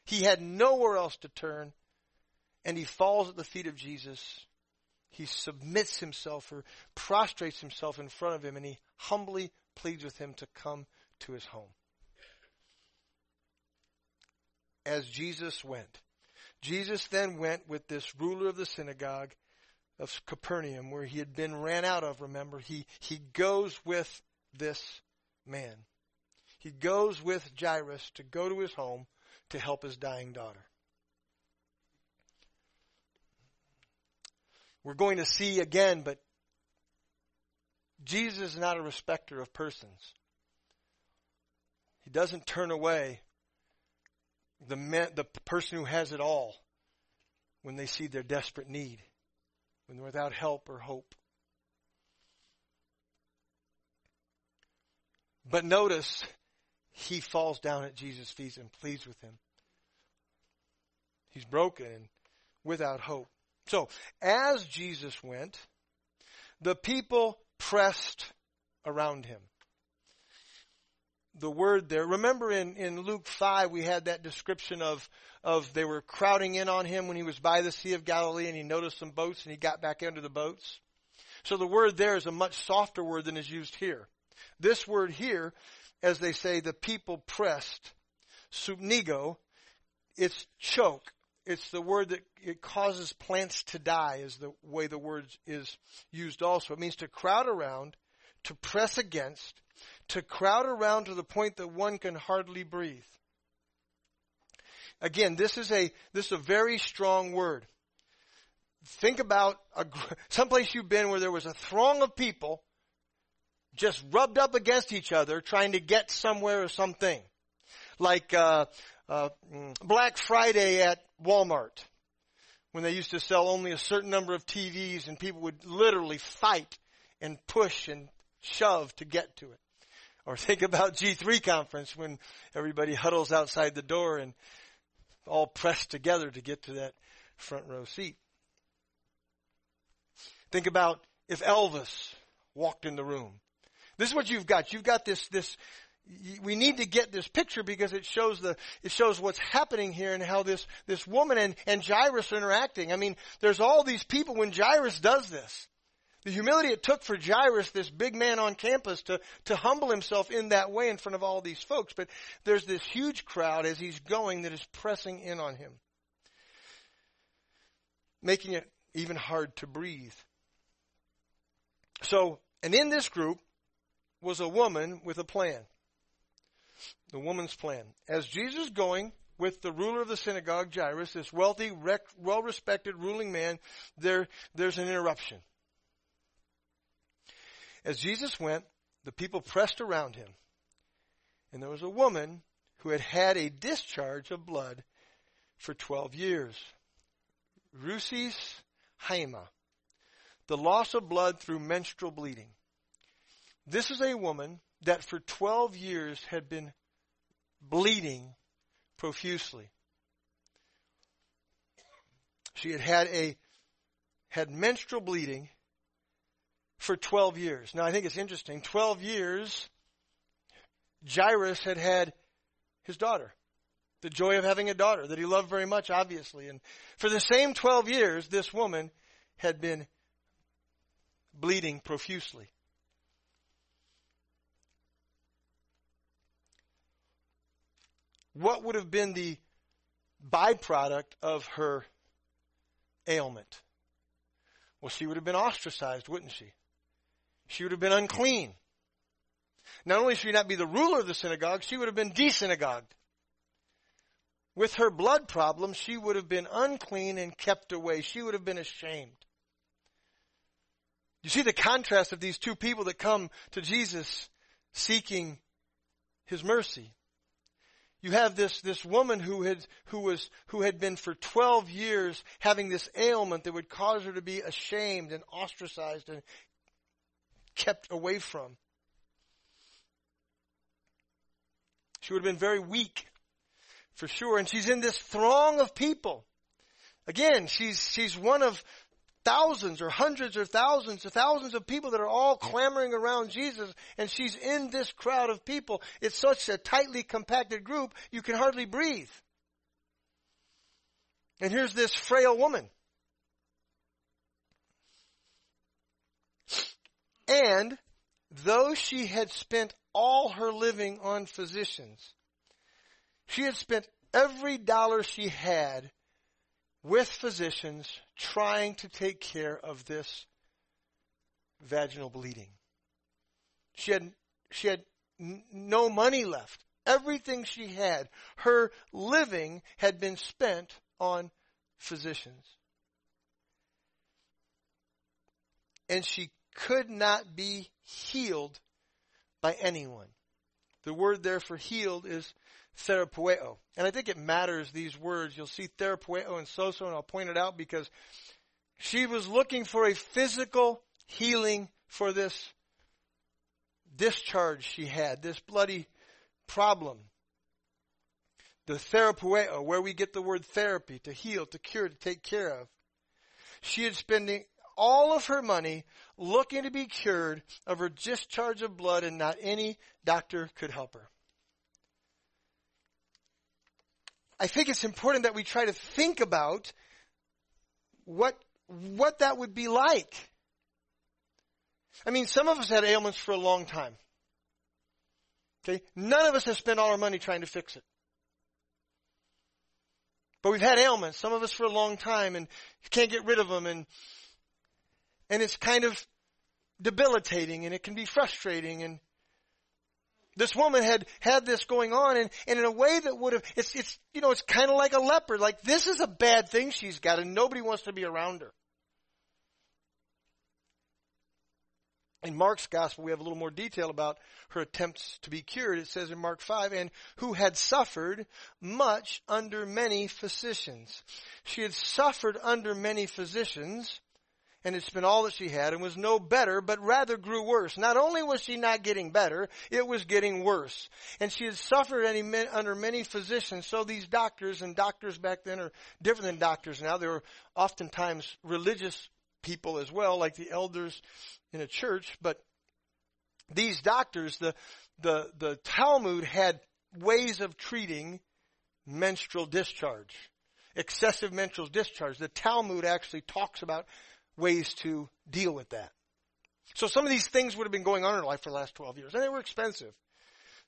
[0.05, 1.73] He had nowhere else to turn,
[2.63, 4.45] and he falls at the feet of Jesus.
[5.11, 6.63] He submits himself or
[6.95, 10.85] prostrates himself in front of him, and he humbly pleads with him to come
[11.21, 11.69] to his home.
[14.85, 16.01] As Jesus went,
[16.61, 19.33] Jesus then went with this ruler of the synagogue
[19.99, 24.21] of Capernaum, where he had been ran out of, remember, he, he goes with
[24.57, 25.01] this
[25.45, 25.75] man.
[26.59, 29.05] He goes with Jairus to go to his home
[29.49, 30.65] to help his dying daughter.
[34.83, 36.19] We're going to see again, but
[38.03, 40.13] Jesus is not a respecter of persons.
[42.03, 43.21] He doesn't turn away
[44.67, 46.55] the, man, the person who has it all
[47.63, 49.01] when they see their desperate need
[49.87, 51.13] when they're without help or hope.
[55.49, 56.23] But notice,
[56.91, 59.37] he falls down at Jesus' feet and pleads with him.
[61.29, 62.07] He's broken and
[62.63, 63.27] without hope.
[63.67, 63.89] So,
[64.21, 65.59] as Jesus went,
[66.61, 68.31] the people pressed
[68.85, 69.41] around him.
[71.39, 75.07] The word there, remember in, in Luke 5, we had that description of
[75.45, 78.47] of they were crowding in on him when he was by the Sea of Galilee
[78.47, 80.79] and he noticed some boats and he got back into the boats.
[81.43, 84.07] So the word there is a much softer word than is used here.
[84.59, 85.53] This word here,
[86.01, 87.93] as they say, the people pressed,
[88.51, 89.37] sumpnigo,
[90.17, 91.11] it's choke.
[91.45, 95.77] It's the word that it causes plants to die is the way the word is
[96.11, 96.73] used also.
[96.73, 97.95] It means to crowd around,
[98.45, 99.53] to press against,
[100.09, 103.03] to crowd around to the point that one can hardly breathe.
[105.01, 107.65] Again, this is a, this is a very strong word.
[108.85, 109.85] Think about a,
[110.29, 112.63] someplace you've been where there was a throng of people
[113.75, 117.21] just rubbed up against each other trying to get somewhere or something.
[117.99, 118.65] Like, uh,
[119.09, 119.29] uh,
[119.83, 121.83] Black Friday at Walmart
[122.71, 126.17] when they used to sell only a certain number of TVs and people would literally
[126.17, 126.77] fight
[127.21, 128.09] and push and
[128.41, 129.59] shove to get to it.
[130.25, 132.17] Or think about G3 conference when
[132.55, 134.33] everybody huddles outside the door and
[135.27, 136.93] all pressed together to get to that
[137.37, 138.15] front row seat.
[140.51, 142.13] Think about if Elvis
[142.53, 143.33] walked in the room.
[143.97, 144.73] This is what you've got.
[144.73, 145.57] You've got this, this,
[146.43, 150.13] we need to get this picture because it shows the, it shows what's happening here
[150.13, 152.91] and how this, this woman and, and Jairus are interacting.
[152.91, 155.67] I mean, there's all these people when Jairus does this.
[156.25, 160.31] The humility it took for Jairus, this big man on campus, to, to humble himself
[160.31, 161.93] in that way in front of all these folks.
[161.95, 162.09] But
[162.43, 165.71] there's this huge crowd as he's going that is pressing in on him,
[168.23, 170.15] making it even hard to breathe.
[172.01, 173.37] So, and in this group
[174.19, 175.59] was a woman with a plan.
[177.11, 177.83] The woman's plan.
[178.09, 182.95] As Jesus is going with the ruler of the synagogue, Jairus, this wealthy, rec- well-respected
[182.95, 183.59] ruling man,
[183.99, 185.37] there, there's an interruption.
[187.85, 188.65] As Jesus went,
[189.03, 190.27] the people pressed around him.
[191.53, 192.41] And there was a woman
[192.77, 194.83] who had had a discharge of blood
[195.57, 196.55] for 12 years.
[197.79, 198.35] Rusis
[199.07, 199.43] Haima.
[200.47, 202.49] The loss of blood through menstrual bleeding.
[203.67, 206.73] This is a woman that for 12 years had been
[207.61, 208.33] bleeding
[208.97, 209.69] profusely.
[212.55, 213.35] She had had a
[214.29, 215.49] had menstrual bleeding
[216.77, 217.73] for 12 years.
[217.73, 218.61] Now I think it's interesting.
[218.61, 219.69] 12 years
[221.07, 222.13] Jairus had had
[222.83, 223.33] his daughter.
[224.01, 226.47] The joy of having a daughter that he loved very much, obviously.
[226.47, 226.59] And
[226.97, 228.91] for the same 12 years, this woman
[229.37, 229.87] had been
[231.33, 232.47] bleeding profusely.
[238.33, 239.37] What would have been the
[240.29, 241.85] byproduct of her
[243.07, 243.61] ailment?
[244.81, 246.51] Well, she would have been ostracized, wouldn't she?
[247.47, 248.53] She would have been unclean.
[249.85, 252.11] Not only should she not be the ruler of the synagogue, she would have been
[252.11, 252.91] desynagogued.
[254.55, 258.01] With her blood problem, she would have been unclean and kept away.
[258.01, 259.11] She would have been ashamed.
[261.21, 264.29] You see the contrast of these two people that come to Jesus
[264.73, 265.39] seeking
[266.25, 266.93] his mercy.
[268.01, 272.23] You have this, this woman who had, who was, who had been for 12 years
[272.39, 276.21] having this ailment that would cause her to be ashamed and ostracized and
[277.55, 278.57] kept away from.
[282.01, 283.07] She would have been very weak,
[283.95, 284.37] for sure.
[284.37, 286.25] And she's in this throng of people.
[287.07, 288.63] Again, she's, she's one of
[289.25, 293.73] thousands or hundreds or thousands or thousands of people that are all clamoring around Jesus
[293.97, 295.81] and she's in this crowd of people.
[295.99, 299.09] It's such a tightly compacted group, you can hardly breathe.
[301.41, 302.69] And here's this frail woman.
[307.27, 307.77] And
[308.31, 312.13] though she had spent all her living on physicians.
[313.27, 315.89] She had spent every dollar she had
[316.83, 320.25] with physicians trying to take care of this
[321.61, 322.49] vaginal bleeding.
[323.75, 324.11] She had,
[324.51, 324.83] she had
[325.19, 326.63] n- no money left.
[326.85, 331.31] Everything she had, her living had been spent on
[331.77, 332.45] physicians.
[335.89, 338.59] And she could not be healed
[339.41, 340.07] by anyone.
[340.85, 342.33] The word there for healed is
[342.77, 343.57] therapeuo.
[343.77, 345.35] And I think it matters, these words.
[345.35, 347.89] You'll see therapeuo and sozo, and I'll point it out because
[348.77, 352.51] she was looking for a physical healing for this
[353.95, 355.87] discharge she had, this bloody
[356.47, 356.97] problem.
[358.67, 362.49] The therapeuo, where we get the word therapy, to heal, to cure, to take care
[362.49, 362.67] of.
[363.61, 365.85] She had spending all of her money
[366.17, 370.93] looking to be cured of her discharge of blood and not any doctor could help
[370.93, 371.07] her.
[374.39, 376.71] I think it's important that we try to think about
[378.03, 380.13] what, what that would be like.
[382.05, 383.95] I mean, some of us had ailments for a long time.
[385.63, 385.81] Okay?
[385.95, 387.83] None of us have spent all our money trying to fix it.
[390.41, 392.47] But we've had ailments, some of us for a long time, and
[392.91, 393.87] can't get rid of them, and
[395.29, 396.05] and it's kind of
[396.81, 398.83] debilitating and it can be frustrating.
[398.83, 398.99] And
[400.35, 403.43] this woman had had this going on and, and in a way that would have
[403.55, 405.37] it's it's you know it's kind of like a leper.
[405.37, 408.51] Like this is a bad thing she's got and nobody wants to be around her.
[412.23, 414.17] In Mark's gospel we have a little more detail about
[414.49, 415.77] her attempts to be cured.
[415.77, 418.25] It says in Mark 5 and who had suffered
[418.59, 421.03] much under many physicians.
[421.43, 423.99] She had suffered under many physicians
[424.65, 427.77] and had spent all that she had and was no better, but rather grew worse.
[427.77, 430.89] Not only was she not getting better, it was getting worse.
[431.19, 432.03] And she had suffered
[432.51, 436.97] under many physicians, so these doctors, and doctors back then are different than doctors now,
[436.97, 437.23] they were
[437.55, 439.07] oftentimes religious
[439.43, 440.99] people as well, like the elders
[441.53, 442.43] in a church, but
[443.53, 444.55] these doctors, the,
[444.99, 446.59] the, the Talmud had
[446.99, 448.19] ways of treating
[448.87, 450.15] menstrual discharge
[450.75, 452.17] excessive menstrual discharge.
[452.17, 453.85] The Talmud actually talks about
[454.37, 455.91] ways to deal with that.
[456.73, 458.55] So some of these things would have been going on in her life for the
[458.55, 459.93] last 12 years, and they were expensive.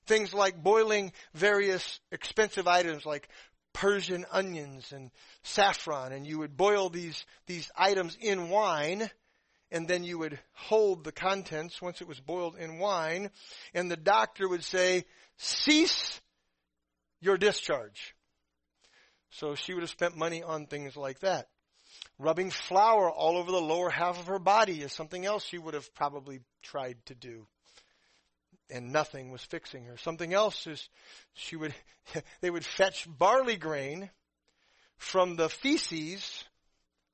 [0.06, 3.28] Things like boiling various expensive items like
[3.74, 5.12] Persian onions and
[5.44, 9.10] saffron, and you would boil these, these items in wine,
[9.70, 13.30] and then you would hold the contents once it was boiled in wine,
[13.74, 15.06] and the doctor would say,
[15.38, 16.22] cease
[17.20, 18.16] your discharge.
[19.30, 21.50] So she would have spent money on things like that.
[22.20, 25.76] Rubbing flour all over the lower half of her body is something else she would
[25.76, 27.48] have probably tried to do.
[28.70, 29.98] And nothing was fixing her.
[29.98, 30.90] Something else is
[31.34, 31.74] she would,
[32.42, 34.10] they would fetch barley grain
[34.98, 36.44] from the feces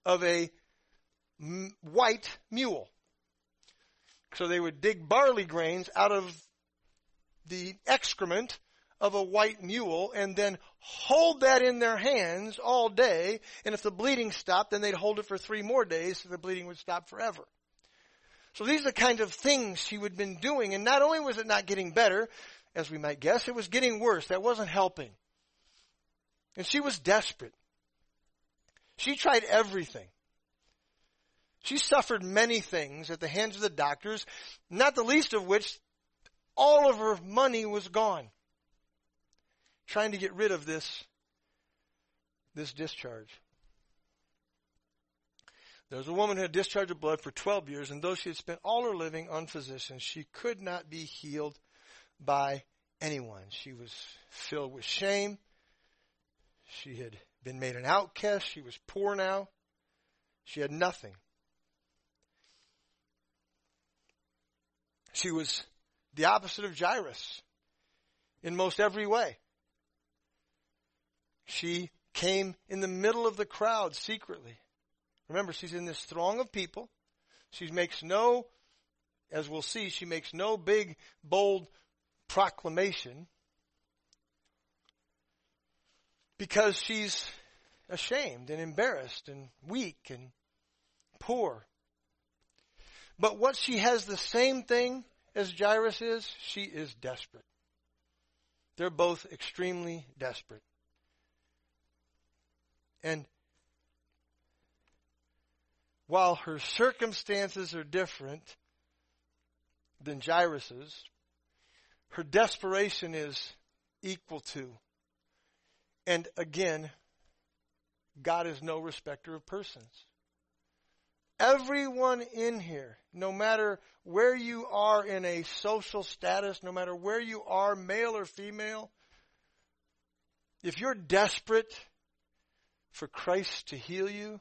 [0.05, 0.49] of a
[1.81, 2.89] white mule.
[4.35, 6.35] So they would dig barley grains out of
[7.47, 8.57] the excrement
[9.03, 13.41] of a white mule and then hold that in their hands all day.
[13.65, 16.37] And if the bleeding stopped, then they'd hold it for three more days so the
[16.37, 17.43] bleeding would stop forever.
[18.53, 20.73] So these are the kind of things she had been doing.
[20.73, 22.29] And not only was it not getting better,
[22.75, 24.27] as we might guess, it was getting worse.
[24.27, 25.09] That wasn't helping.
[26.55, 27.53] And she was desperate.
[28.95, 30.07] She tried everything.
[31.63, 34.25] She suffered many things at the hands of the doctors,
[34.69, 35.77] not the least of which
[36.55, 38.29] all of her money was gone.
[39.87, 41.03] Trying to get rid of this,
[42.55, 43.29] this discharge.
[45.89, 48.29] There was a woman who had discharge of blood for 12 years, and though she
[48.29, 51.59] had spent all her living on physicians, she could not be healed
[52.19, 52.63] by
[52.99, 53.43] anyone.
[53.49, 53.93] She was
[54.29, 55.37] filled with shame.
[56.81, 58.47] She had been made an outcast.
[58.47, 59.49] She was poor now.
[60.45, 61.13] She had nothing.
[65.13, 65.63] She was
[66.15, 67.41] the opposite of Jairus
[68.41, 69.37] in most every way.
[71.45, 74.57] She came in the middle of the crowd secretly.
[75.27, 76.89] Remember, she's in this throng of people.
[77.51, 78.47] She makes no,
[79.31, 81.67] as we'll see, she makes no big, bold
[82.27, 83.27] proclamation
[86.37, 87.25] because she's
[87.89, 90.31] ashamed and embarrassed and weak and
[91.19, 91.65] poor.
[93.19, 97.45] But what she has the same thing as Jairus is, she is desperate.
[98.77, 100.63] They're both extremely desperate.
[103.03, 103.25] And
[106.07, 108.43] while her circumstances are different
[110.01, 110.95] than Jairus's,
[112.09, 113.53] her desperation is
[114.01, 114.69] equal to.
[116.05, 116.89] And again,
[118.21, 120.05] God is no respecter of persons.
[121.39, 127.19] Everyone in here, no matter where you are in a social status, no matter where
[127.19, 128.91] you are, male or female,
[130.61, 131.73] if you're desperate
[132.93, 134.39] for Christ to heal you,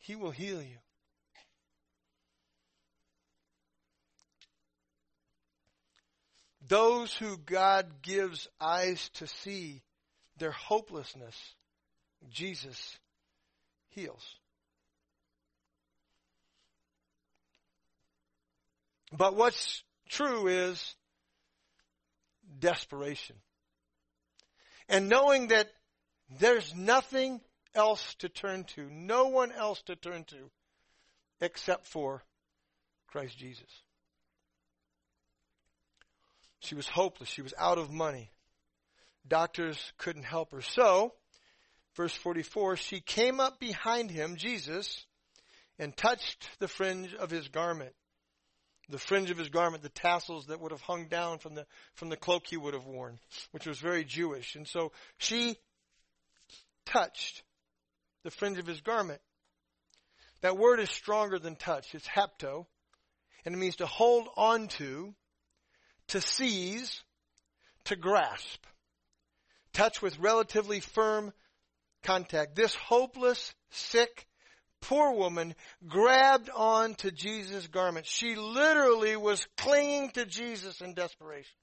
[0.00, 0.76] He will heal you.
[6.68, 9.82] Those who God gives eyes to see
[10.38, 11.36] their hopelessness,
[12.28, 12.98] Jesus
[13.90, 14.24] heals.
[19.12, 20.96] But what's true is
[22.58, 23.36] desperation.
[24.88, 25.68] And knowing that
[26.38, 27.40] there's nothing
[27.74, 30.50] else to turn to, no one else to turn to
[31.40, 32.22] except for
[33.08, 33.68] Christ Jesus.
[36.60, 37.28] She was hopeless.
[37.28, 38.30] She was out of money.
[39.28, 40.62] Doctors couldn't help her.
[40.62, 41.12] So,
[41.94, 45.06] verse 44, she came up behind him, Jesus,
[45.78, 47.92] and touched the fringe of his garment
[48.88, 52.08] the fringe of his garment, the tassels that would have hung down from the, from
[52.08, 53.18] the cloak he would have worn,
[53.50, 54.54] which was very Jewish.
[54.54, 55.56] And so she
[56.86, 57.42] touched
[58.24, 59.20] the fringe of his garment.
[60.40, 61.94] That word is stronger than touch.
[61.94, 62.66] It's hapto.
[63.44, 65.14] And it means to hold on to,
[66.08, 67.02] to seize,
[67.84, 68.64] to grasp.
[69.72, 71.32] Touch with relatively firm
[72.02, 72.56] contact.
[72.56, 74.26] This hopeless, sick,
[74.80, 75.54] poor woman
[75.86, 78.06] grabbed on to Jesus' garment.
[78.06, 81.56] She literally was clinging to Jesus in desperation.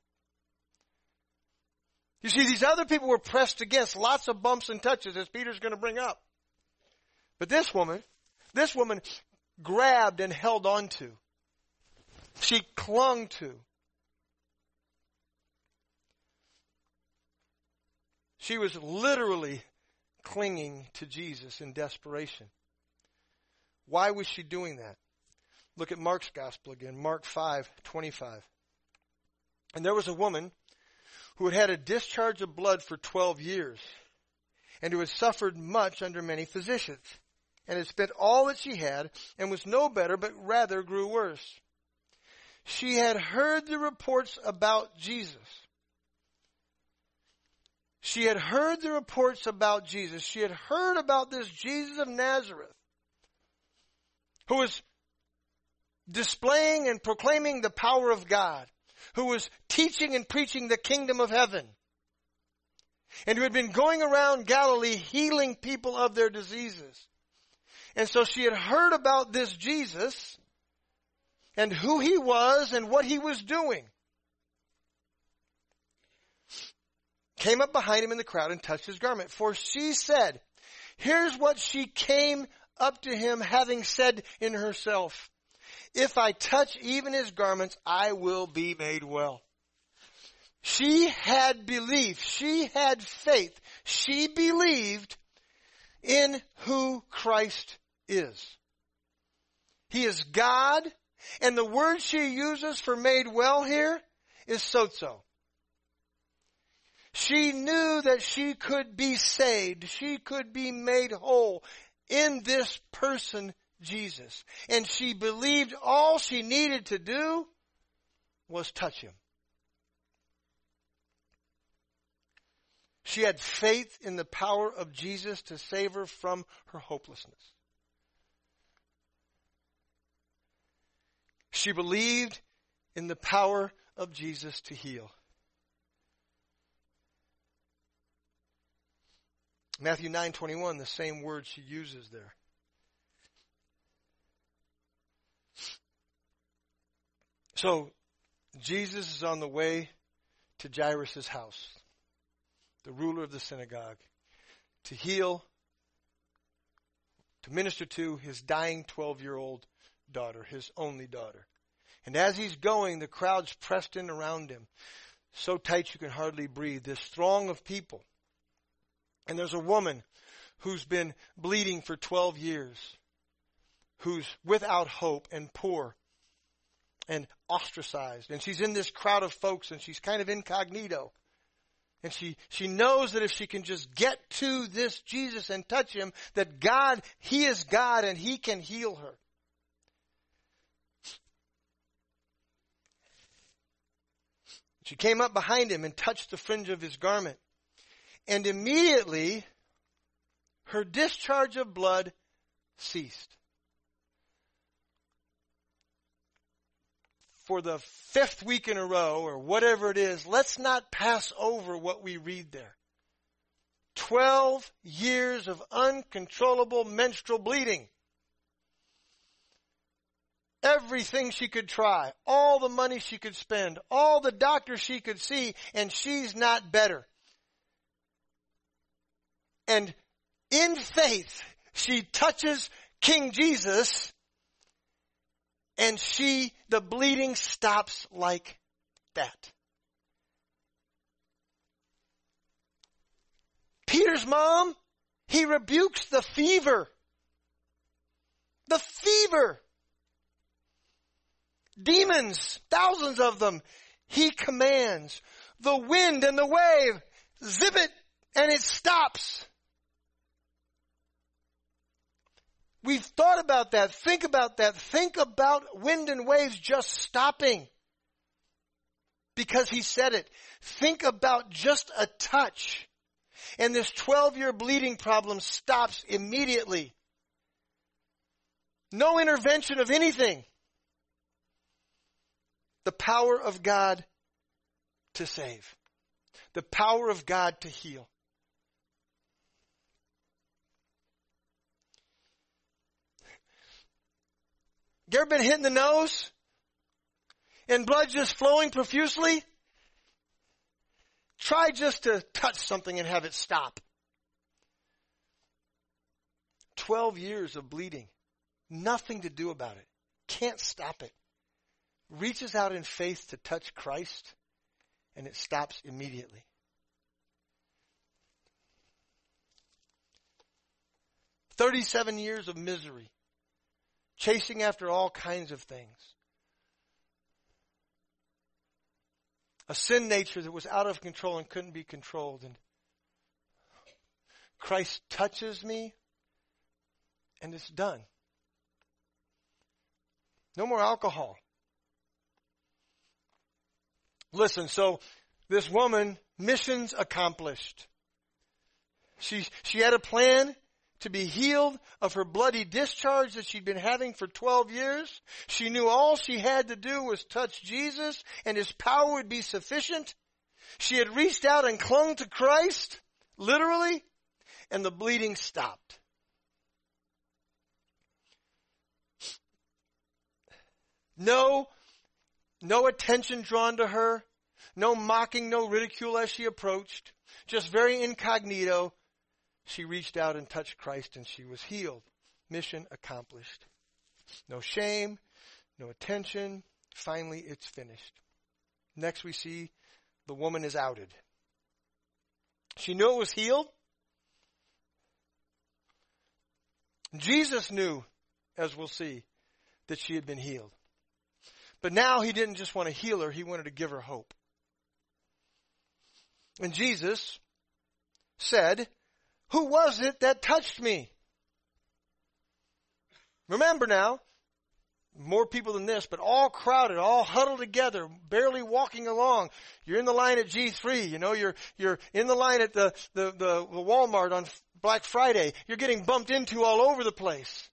[2.24, 5.59] You see, these other people were pressed against lots of bumps and touches, as Peter's
[5.59, 6.21] going to bring up.
[7.38, 8.01] But this woman,
[8.53, 9.01] this woman
[9.61, 11.11] grabbed and held on to.
[12.39, 13.51] She clung to.
[18.38, 19.61] She was literally
[20.24, 22.47] clinging to Jesus in desperation.
[23.88, 24.95] Why was she doing that?
[25.76, 28.41] Look at Mark's gospel again, Mark 5, 25.
[29.76, 30.51] And there was a woman
[31.36, 33.79] who had had a discharge of blood for 12 years
[34.81, 36.99] and who had suffered much under many physicians
[37.67, 41.59] and had spent all that she had and was no better but rather grew worse.
[42.65, 45.38] She had heard the reports about Jesus.
[48.01, 50.23] She had heard the reports about Jesus.
[50.23, 52.73] She had heard about this Jesus of Nazareth
[54.47, 54.81] who was
[56.09, 58.67] displaying and proclaiming the power of God,
[59.13, 61.65] who was teaching and preaching the kingdom of heaven,
[63.27, 67.07] and who had been going around Galilee healing people of their diseases.
[67.95, 70.37] And so she had heard about this Jesus
[71.55, 73.85] and who he was and what he was doing.
[77.37, 79.29] Came up behind him in the crowd and touched his garment.
[79.29, 80.39] For she said,
[80.97, 82.47] here's what she came
[82.79, 85.29] up to him having said in herself,
[85.93, 89.41] if I touch even his garments, I will be made well.
[90.61, 92.23] She had belief.
[92.23, 93.59] She had faith.
[93.83, 95.17] She believed
[96.01, 97.77] in who Christ
[98.07, 98.57] is.
[99.89, 100.83] He is God,
[101.41, 104.01] and the word she uses for made well here
[104.47, 105.21] is sozo.
[107.13, 109.87] She knew that she could be saved.
[109.87, 111.63] She could be made whole
[112.09, 113.53] in this person,
[113.84, 114.43] Jesus.
[114.69, 117.45] And she believed all she needed to do
[118.47, 119.13] was touch him.
[123.03, 127.53] She had faith in the power of Jesus to save her from her hopelessness.
[131.51, 132.39] She believed
[132.95, 135.11] in the power of Jesus to heal.
[139.79, 142.34] Matthew 9:21 the same word she uses there.
[147.55, 147.91] So
[148.59, 149.89] Jesus is on the way
[150.59, 151.69] to Jairus' house,
[152.83, 153.97] the ruler of the synagogue,
[154.85, 155.43] to heal,
[157.43, 159.65] to minister to his dying 12 year old
[160.11, 161.45] daughter, his only daughter.
[162.05, 164.67] And as he's going, the crowd's pressed in around him,
[165.33, 166.83] so tight you can hardly breathe.
[166.83, 168.01] This throng of people.
[169.27, 170.03] And there's a woman
[170.59, 172.77] who's been bleeding for 12 years,
[173.99, 175.95] who's without hope and poor
[177.07, 178.31] and ostracized.
[178.31, 181.11] And she's in this crowd of folks and she's kind of incognito.
[182.03, 185.93] And she, she knows that if she can just get to this Jesus and touch
[185.93, 189.13] him, that God, He is God and He can heal her.
[194.83, 197.37] She came up behind him and touched the fringe of his garment.
[198.27, 199.45] And immediately
[200.65, 202.11] her discharge of blood
[202.77, 203.37] ceased.
[207.45, 211.77] For the fifth week in a row, or whatever it is, let's not pass over
[211.77, 212.75] what we read there.
[213.95, 217.87] Twelve years of uncontrollable menstrual bleeding
[220.63, 225.19] everything she could try, all the money she could spend, all the doctors she could
[225.19, 227.05] see, and she's not better.
[229.67, 229.93] And
[230.49, 232.69] in faith, she touches
[233.01, 234.12] King Jesus,
[235.78, 238.57] and she, the bleeding stops like
[239.15, 239.51] that.
[243.88, 244.76] Peter's mom,
[245.28, 246.88] he rebukes the fever.
[248.67, 249.61] The fever.
[251.82, 253.61] Demons, thousands of them,
[254.07, 255.21] he commands.
[255.59, 257.01] The wind and the wave,
[257.43, 257.91] zip it,
[258.36, 259.45] and it stops.
[262.84, 263.93] We've thought about that.
[263.93, 264.75] Think about that.
[264.75, 267.67] Think about wind and waves just stopping.
[269.36, 270.29] Because he said it.
[270.61, 272.88] Think about just a touch.
[273.57, 276.93] And this 12 year bleeding problem stops immediately.
[278.91, 280.43] No intervention of anything
[282.86, 284.03] the power of God
[285.15, 285.75] to save,
[286.53, 288.07] the power of God to heal.
[295.14, 296.32] You ever been hit in the nose
[297.70, 299.43] and blood just flowing profusely?
[301.39, 303.80] Try just to touch something and have it stop.
[306.78, 308.07] 12 years of bleeding.
[308.70, 309.86] Nothing to do about it.
[310.28, 311.14] Can't stop it
[312.20, 314.34] reaches out in faith to touch Christ,
[315.16, 316.43] and it stops immediately.
[321.55, 323.11] Thirty-seven years of misery,
[324.18, 326.14] chasing after all kinds of things.
[329.70, 332.43] A sin nature that was out of control and couldn't be controlled.
[332.43, 332.55] And
[334.59, 335.93] Christ touches me,
[337.41, 338.01] and it's done.
[340.55, 341.38] No more alcohol.
[344.32, 344.99] Listen, so
[345.49, 347.88] this woman, missions accomplished.
[349.20, 350.55] She, she had a plan
[351.03, 355.21] to be healed of her bloody discharge that she'd been having for 12 years.
[355.47, 359.41] She knew all she had to do was touch Jesus and his power would be
[359.41, 360.15] sufficient.
[360.79, 362.99] She had reached out and clung to Christ,
[363.37, 364.03] literally,
[364.71, 365.99] and the bleeding stopped.
[371.17, 371.67] No,
[372.61, 374.23] no attention drawn to her,
[374.75, 377.13] no mocking, no ridicule as she approached,
[377.45, 378.93] just very incognito.
[379.66, 382.03] She reached out and touched Christ and she was healed.
[382.49, 383.66] Mission accomplished.
[384.49, 385.20] No shame,
[385.80, 386.64] no attention.
[386.95, 388.14] Finally, it's finished.
[388.95, 389.72] Next, we see
[390.28, 391.07] the woman is outed.
[392.78, 393.68] She knew it was healed.
[397.18, 398.03] Jesus knew,
[398.57, 399.24] as we'll see,
[399.88, 400.72] that she had been healed.
[401.82, 404.34] But now he didn't just want to heal her, he wanted to give her hope.
[406.61, 407.39] And Jesus
[408.38, 408.88] said,
[409.53, 411.11] Who was it that touched me?
[413.47, 414.19] Remember now,
[415.15, 419.51] more people than this, but all crowded, all huddled together, barely walking along.
[419.85, 422.93] You're in the line at G3, you know, you're, you're in the line at the,
[423.13, 424.45] the, the, Walmart on
[424.81, 425.53] Black Friday.
[425.67, 427.69] You're getting bumped into all over the place.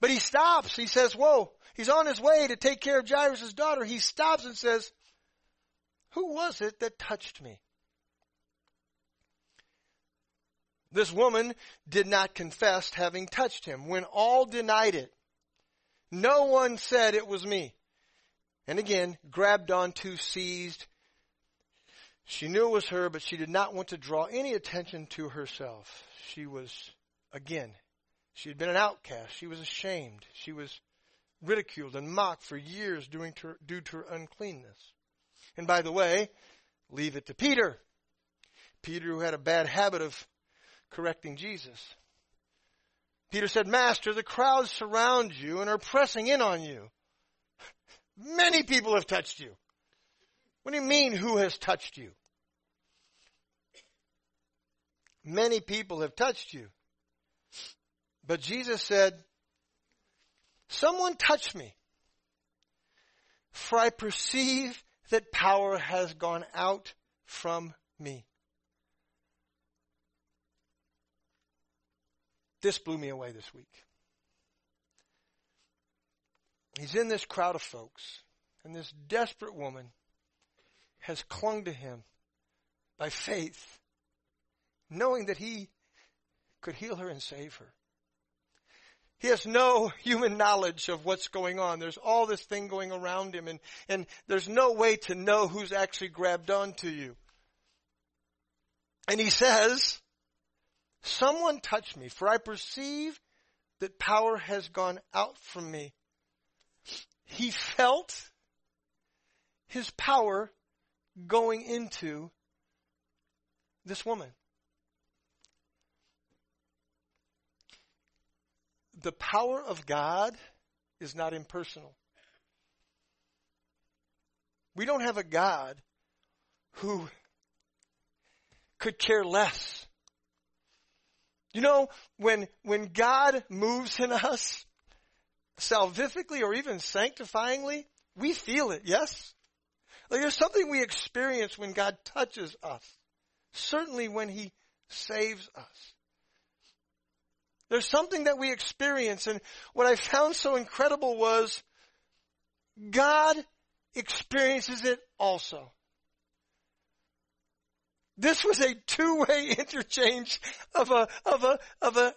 [0.00, 0.76] But he stops.
[0.76, 3.82] He says, whoa, he's on his way to take care of Jairus' daughter.
[3.84, 4.92] He stops and says,
[6.10, 7.58] who was it that touched me?
[10.94, 11.54] This woman
[11.88, 15.12] did not confess having touched him when all denied it.
[16.12, 17.74] No one said it was me.
[18.68, 20.86] And again, grabbed onto, seized.
[22.24, 25.30] She knew it was her, but she did not want to draw any attention to
[25.30, 26.04] herself.
[26.28, 26.72] She was,
[27.32, 27.72] again,
[28.32, 29.34] she had been an outcast.
[29.36, 30.24] She was ashamed.
[30.32, 30.80] She was
[31.42, 34.92] ridiculed and mocked for years due to, her, due to her uncleanness.
[35.56, 36.30] And by the way,
[36.88, 37.78] leave it to Peter.
[38.80, 40.26] Peter, who had a bad habit of
[40.94, 41.94] correcting Jesus.
[43.30, 46.88] Peter said, Master, the crowds surround you and are pressing in on you.
[48.16, 49.50] Many people have touched you.
[50.62, 52.10] What do you mean, who has touched you?
[55.24, 56.68] Many people have touched you.
[58.26, 59.14] But Jesus said,
[60.68, 61.74] Someone touched me,
[63.52, 66.94] for I perceive that power has gone out
[67.26, 68.24] from me.
[72.64, 73.84] This blew me away this week.
[76.80, 78.22] He's in this crowd of folks,
[78.64, 79.90] and this desperate woman
[81.00, 82.04] has clung to him
[82.98, 83.78] by faith,
[84.88, 85.68] knowing that he
[86.62, 87.70] could heal her and save her.
[89.18, 91.80] He has no human knowledge of what's going on.
[91.80, 93.60] There's all this thing going around him and,
[93.90, 97.14] and there's no way to know who's actually grabbed onto you.
[99.06, 100.00] And he says,
[101.04, 103.20] Someone touch me, for I perceive
[103.80, 105.92] that power has gone out from me.
[107.26, 108.30] He felt
[109.66, 110.50] his power
[111.26, 112.30] going into
[113.84, 114.30] this woman.
[119.02, 120.34] The power of God
[121.00, 121.94] is not impersonal.
[124.74, 125.76] We don't have a God
[126.76, 127.08] who
[128.78, 129.86] could care less
[131.54, 131.88] you know,
[132.18, 134.66] when, when God moves in us,
[135.58, 137.86] salvifically or even sanctifyingly,
[138.16, 139.32] we feel it, yes?
[140.10, 142.82] Like there's something we experience when God touches us.
[143.52, 144.52] Certainly when He
[144.88, 145.94] saves us.
[147.70, 149.40] There's something that we experience and
[149.72, 151.62] what I found so incredible was
[152.90, 153.36] God
[153.94, 155.72] experiences it also.
[158.16, 160.40] This was a two-way interchange
[160.74, 162.14] of a, of a, of a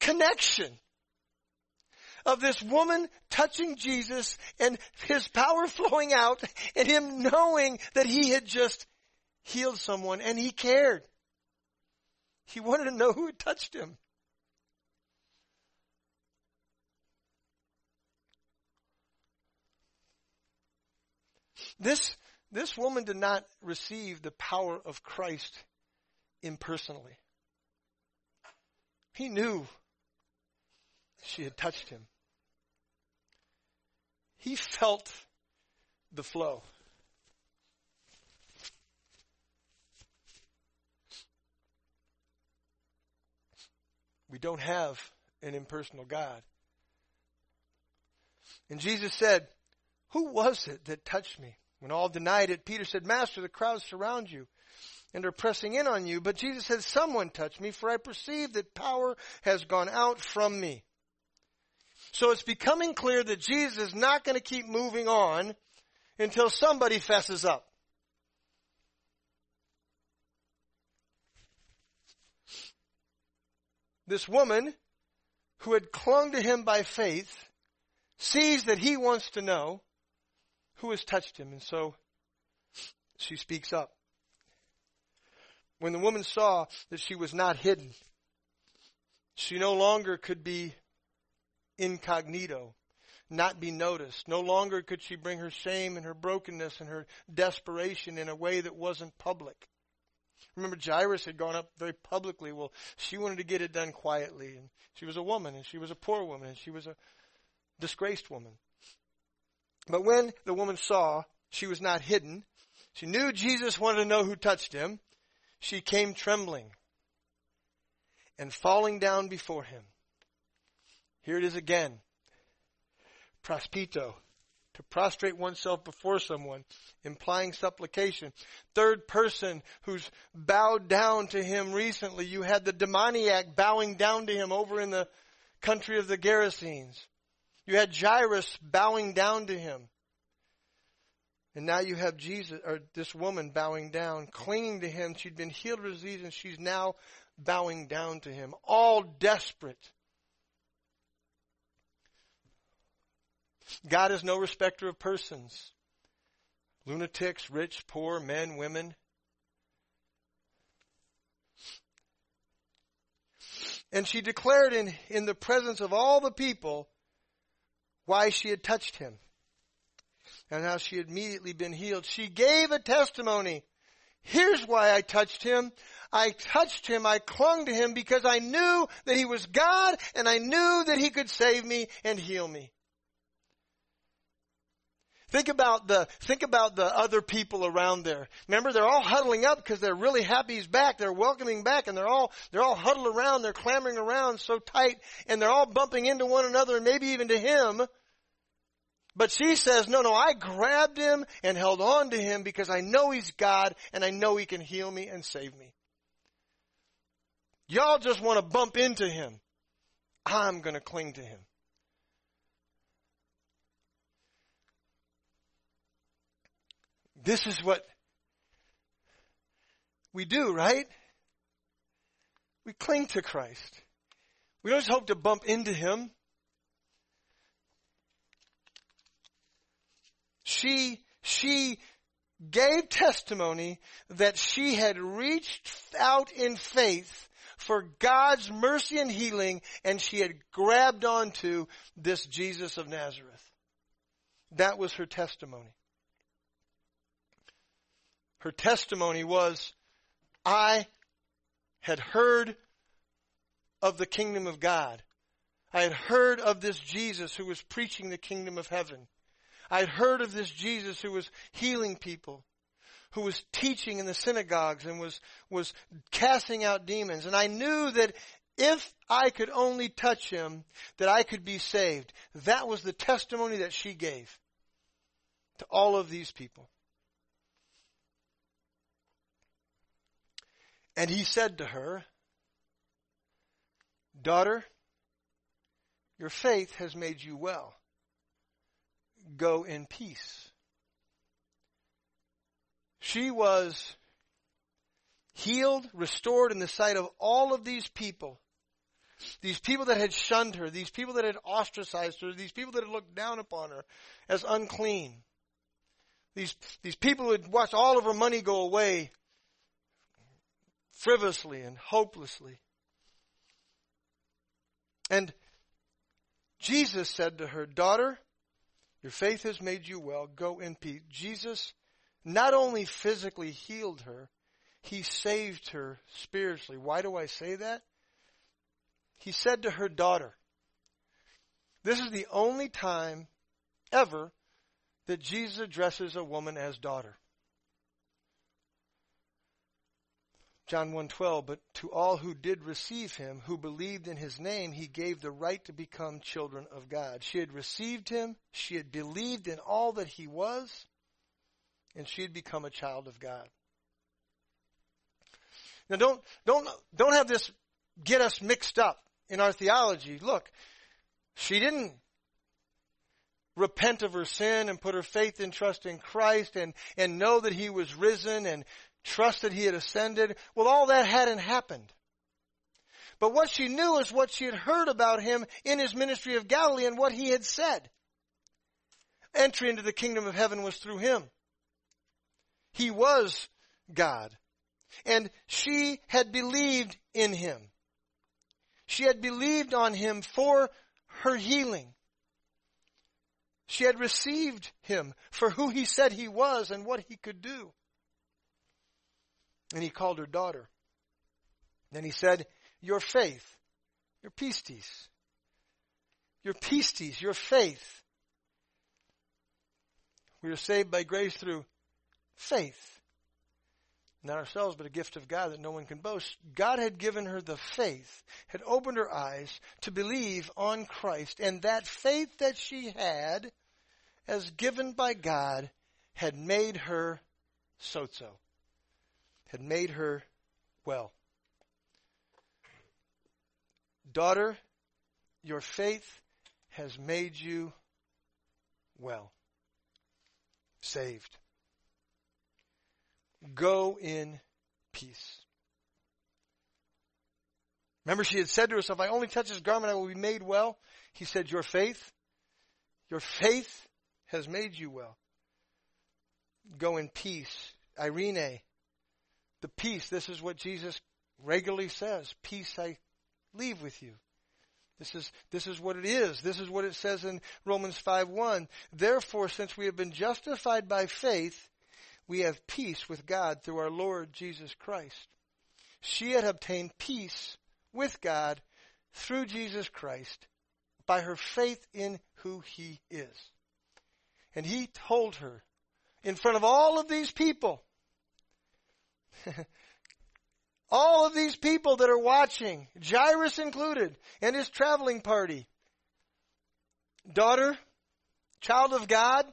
[0.00, 0.78] connection.
[2.24, 6.42] Of this woman touching Jesus and his power flowing out
[6.74, 8.86] and him knowing that he had just
[9.44, 11.02] healed someone and he cared.
[12.46, 13.96] He wanted to know who had touched him.
[21.78, 22.16] This
[22.56, 25.62] this woman did not receive the power of Christ
[26.42, 27.18] impersonally.
[29.12, 29.66] He knew
[31.22, 32.06] she had touched him.
[34.38, 35.12] He felt
[36.12, 36.62] the flow.
[44.30, 44.98] We don't have
[45.42, 46.40] an impersonal God.
[48.70, 49.46] And Jesus said,
[50.12, 51.56] Who was it that touched me?
[51.80, 54.46] When all denied it, Peter said, Master, the crowds surround you
[55.12, 56.20] and are pressing in on you.
[56.20, 60.58] But Jesus said, Someone touched me, for I perceive that power has gone out from
[60.60, 60.84] me.
[62.12, 65.54] So it's becoming clear that Jesus is not going to keep moving on
[66.18, 67.66] until somebody fesses up.
[74.06, 74.72] This woman
[75.58, 77.34] who had clung to him by faith
[78.18, 79.82] sees that he wants to know
[80.76, 81.94] who has touched him, and so
[83.18, 83.92] she speaks up.
[85.78, 87.90] When the woman saw that she was not hidden,
[89.34, 90.74] she no longer could be
[91.78, 92.74] incognito,
[93.28, 94.28] not be noticed.
[94.28, 98.34] No longer could she bring her shame and her brokenness and her desperation in a
[98.34, 99.68] way that wasn't public.
[100.54, 102.52] Remember, Jairus had gone up very publicly.
[102.52, 104.56] Well, she wanted to get it done quietly.
[104.56, 106.96] And she was a woman, and she was a poor woman, and she was a
[107.78, 108.52] disgraced woman.
[109.88, 112.44] But when the woman saw she was not hidden,
[112.92, 115.00] she knew Jesus wanted to know who touched him.
[115.60, 116.70] She came trembling
[118.38, 119.82] and falling down before him.
[121.22, 121.98] Here it is again.
[123.42, 124.14] Prospipto.
[124.74, 126.64] To prostrate oneself before someone,
[127.02, 128.34] implying supplication.
[128.74, 132.26] Third person who's bowed down to him recently.
[132.26, 135.08] You had the demoniac bowing down to him over in the
[135.62, 137.06] country of the Gerasenes.
[137.66, 139.88] You had Jairus bowing down to him.
[141.54, 145.14] And now you have Jesus, or this woman bowing down, clinging to him.
[145.14, 146.94] She'd been healed of disease and she's now
[147.38, 149.90] bowing down to him, all desperate.
[153.88, 155.72] God is no respecter of persons.
[156.84, 158.94] Lunatics, rich, poor, men, women.
[163.92, 166.88] And she declared in, in the presence of all the people
[168.06, 169.14] why she had touched him
[170.50, 172.06] and how she had immediately been healed.
[172.06, 173.62] She gave a testimony.
[174.22, 175.70] Here's why I touched him.
[176.12, 180.28] I touched him, I clung to him because I knew that he was God and
[180.28, 182.70] I knew that he could save me and heal me.
[185.30, 188.28] Think about the, think about the other people around there.
[188.46, 190.98] Remember, they're all huddling up because they're really happy he's back.
[190.98, 193.42] They're welcoming back and they're all, they're all huddled around.
[193.42, 197.28] They're clamoring around so tight and they're all bumping into one another and maybe even
[197.28, 197.82] to him.
[199.16, 202.80] But she says, no, no, I grabbed him and held on to him because I
[202.80, 205.72] know he's God and I know he can heal me and save me.
[207.66, 209.40] Y'all just want to bump into him.
[210.24, 211.38] I'm going to cling to him.
[217.26, 217.84] This is what
[220.12, 220.86] we do, right?
[222.64, 223.82] We cling to Christ.
[224.62, 226.12] We don't just hope to bump into Him.
[230.44, 231.80] She, she
[232.48, 235.68] gave testimony that she had reached
[235.98, 241.66] out in faith for God's mercy and healing and she had grabbed onto
[241.96, 243.42] this Jesus of Nazareth.
[244.52, 245.74] That was her testimony.
[248.38, 249.72] Her testimony was,
[250.44, 250.86] I
[251.80, 252.56] had heard
[253.82, 255.02] of the kingdom of God.
[255.72, 259.06] I had heard of this Jesus who was preaching the kingdom of heaven.
[259.70, 262.44] I had heard of this Jesus who was healing people,
[263.12, 265.20] who was teaching in the synagogues and was,
[265.50, 265.74] was
[266.10, 267.26] casting out demons.
[267.26, 268.14] And I knew that
[268.56, 270.64] if I could only touch him,
[270.98, 272.12] that I could be saved.
[272.46, 274.38] That was the testimony that she gave
[275.58, 276.68] to all of these people.
[280.96, 282.04] And he said to her,
[284.20, 284.64] Daughter,
[286.18, 287.74] your faith has made you well.
[289.36, 290.50] Go in peace.
[293.00, 293.94] She was
[295.34, 298.40] healed, restored in the sight of all of these people.
[299.42, 302.84] These people that had shunned her, these people that had ostracized her, these people that
[302.84, 303.84] had looked down upon her
[304.28, 305.22] as unclean.
[306.34, 309.10] These, these people who had watched all of her money go away
[310.96, 312.58] frivolously and hopelessly.
[315.10, 315.32] And
[316.58, 318.18] Jesus said to her, Daughter,
[319.02, 320.26] your faith has made you well.
[320.26, 321.02] Go in peace.
[321.10, 321.72] Jesus
[322.24, 324.28] not only physically healed her,
[324.80, 326.78] he saved her spiritually.
[326.78, 327.82] Why do I say that?
[329.18, 330.34] He said to her daughter,
[331.84, 333.28] This is the only time
[333.92, 334.32] ever
[335.06, 337.16] that Jesus addresses a woman as daughter.
[340.66, 344.88] John 1:12 but to all who did receive him who believed in his name he
[344.88, 347.22] gave the right to become children of God.
[347.22, 350.86] She had received him, she had believed in all that he was,
[351.94, 353.48] and she had become a child of God.
[355.88, 357.50] Now don't, don't, don't have this
[358.02, 360.18] get us mixed up in our theology.
[360.18, 360.50] Look,
[361.34, 361.92] she didn't
[363.56, 367.40] repent of her sin and put her faith and trust in Christ and, and know
[367.40, 368.64] that he was risen and
[369.06, 370.36] trust that he had ascended.
[370.54, 371.92] Well, all that hadn't happened.
[373.18, 376.48] But what she knew is what she had heard about him in his ministry of
[376.48, 377.88] Galilee and what he had said.
[379.34, 381.22] Entry into the kingdom of heaven was through him.
[382.72, 383.48] He was
[383.92, 384.36] God.
[385.06, 387.58] And she had believed in him.
[388.86, 390.70] She had believed on him for
[391.22, 391.94] her healing.
[393.66, 397.72] She had received him for who he said he was and what he could do.
[399.74, 400.68] And he called her daughter.
[401.92, 402.46] Then he said,
[402.80, 403.56] Your faith,
[404.22, 405.08] your pistis,
[406.44, 408.02] your pistis, your faith.
[410.42, 411.64] We are saved by grace through
[412.34, 412.96] faith
[414.26, 416.36] not ourselves, but a gift of God that no one can boast.
[416.54, 421.62] God had given her the faith, had opened her eyes to believe on Christ, and
[421.62, 423.52] that faith that she had,
[424.26, 425.70] as given by God,
[426.14, 427.20] had made her
[427.80, 428.30] sozo,
[429.46, 430.22] had made her
[430.84, 431.12] well.
[434.12, 434.56] Daughter,
[435.42, 436.20] your faith
[436.70, 437.72] has made you
[438.98, 439.30] well,
[440.80, 441.36] saved.
[443.54, 444.40] Go in
[444.92, 445.38] peace.
[448.04, 450.42] Remember, she had said to herself, I only touch his garment, I will be made
[450.42, 450.78] well.
[451.12, 452.12] He said, Your faith,
[453.10, 453.86] your faith
[454.26, 455.16] has made you well.
[456.78, 457.72] Go in peace.
[457.98, 458.60] Eirene,
[459.66, 461.00] the peace, this is what Jesus
[461.42, 462.32] regularly says.
[462.44, 462.98] Peace I
[463.52, 464.12] leave with you.
[465.00, 466.40] This is, this is what it is.
[466.40, 468.68] This is what it says in Romans 5 1.
[468.92, 471.68] Therefore, since we have been justified by faith,
[472.28, 475.26] we have peace with God through our Lord Jesus Christ.
[476.00, 477.56] She had obtained peace
[477.92, 478.60] with God
[479.14, 480.46] through Jesus Christ
[481.06, 483.50] by her faith in who he is.
[484.54, 485.64] And he told her
[486.22, 487.82] in front of all of these people,
[490.90, 495.66] all of these people that are watching, Jairus included, and his traveling party,
[497.32, 497.76] daughter,
[498.60, 499.46] child of God,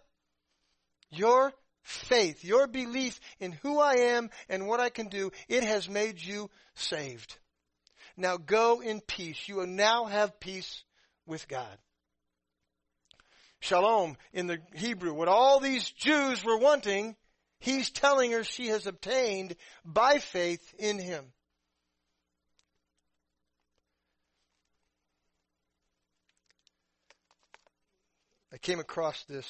[1.09, 1.53] your
[1.83, 6.21] faith, your belief in who I am and what I can do, it has made
[6.21, 7.37] you saved.
[8.15, 9.47] Now go in peace.
[9.47, 10.83] You will now have peace
[11.25, 11.77] with God.
[13.59, 17.15] Shalom in the Hebrew, what all these Jews were wanting,
[17.63, 21.25] he's telling her she has obtained by faith in him.
[28.53, 29.47] I came across this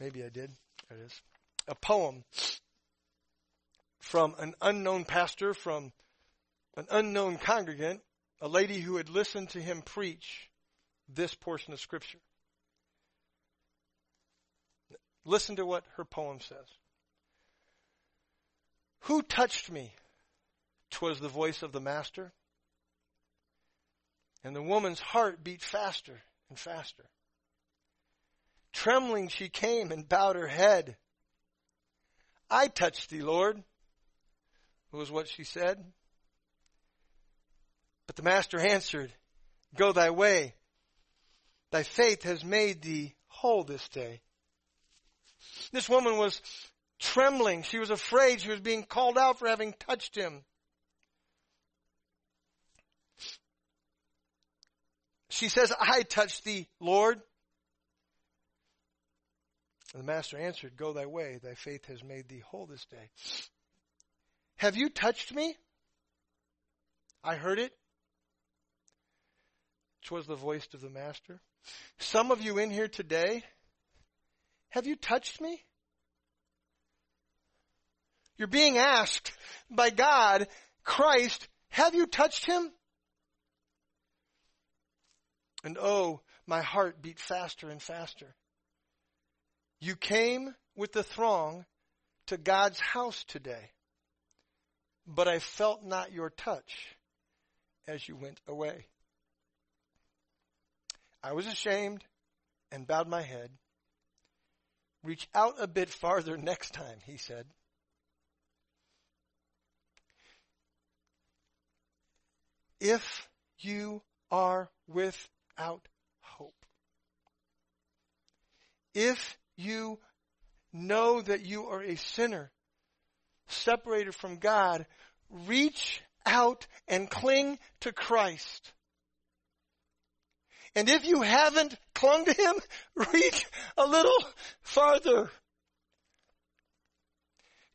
[0.00, 0.50] Maybe I did.
[0.88, 1.22] There it is.
[1.68, 2.24] A poem
[4.00, 5.92] from an unknown pastor, from
[6.76, 8.02] an unknown congregant,
[8.40, 10.50] a lady who had listened to him preach
[11.08, 12.18] this portion of Scripture.
[15.24, 16.66] Listen to what her poem says.
[19.00, 19.92] Who touched me?
[20.90, 22.32] Twas the voice of the Master.
[24.42, 27.04] And the woman's heart beat faster and faster.
[28.72, 30.96] Trembling she came and bowed her head.
[32.50, 33.62] I touched thee, Lord,
[34.92, 35.84] was what she said.
[38.06, 39.12] But the master answered,
[39.76, 40.54] Go thy way.
[41.70, 44.20] Thy faith has made thee whole this day.
[45.72, 46.40] This woman was
[46.98, 47.62] trembling.
[47.62, 48.40] She was afraid.
[48.40, 50.44] She was being called out for having touched him.
[55.28, 57.20] She says, I touched thee, Lord.
[59.92, 63.10] And the master answered, Go thy way, thy faith has made thee whole this day.
[64.56, 65.56] Have you touched me?
[67.22, 67.72] I heard it.
[70.10, 71.40] was the voice of the master.
[71.98, 73.42] Some of you in here today,
[74.74, 75.62] have you touched me?
[78.36, 79.30] You're being asked
[79.70, 80.48] by God,
[80.82, 82.72] Christ, have you touched him?
[85.62, 88.34] And oh, my heart beat faster and faster.
[89.78, 91.66] You came with the throng
[92.26, 93.70] to God's house today,
[95.06, 96.96] but I felt not your touch
[97.86, 98.86] as you went away.
[101.22, 102.02] I was ashamed
[102.72, 103.50] and bowed my head.
[105.04, 107.44] Reach out a bit farther next time, he said.
[112.80, 113.28] If
[113.58, 115.86] you are without
[116.20, 116.64] hope,
[118.94, 119.98] if you
[120.72, 122.50] know that you are a sinner
[123.48, 124.86] separated from God,
[125.28, 128.72] reach out and cling to Christ.
[130.76, 132.54] And if you haven't clung to Him,
[133.12, 133.46] reach
[133.76, 134.18] a little
[134.62, 135.30] farther.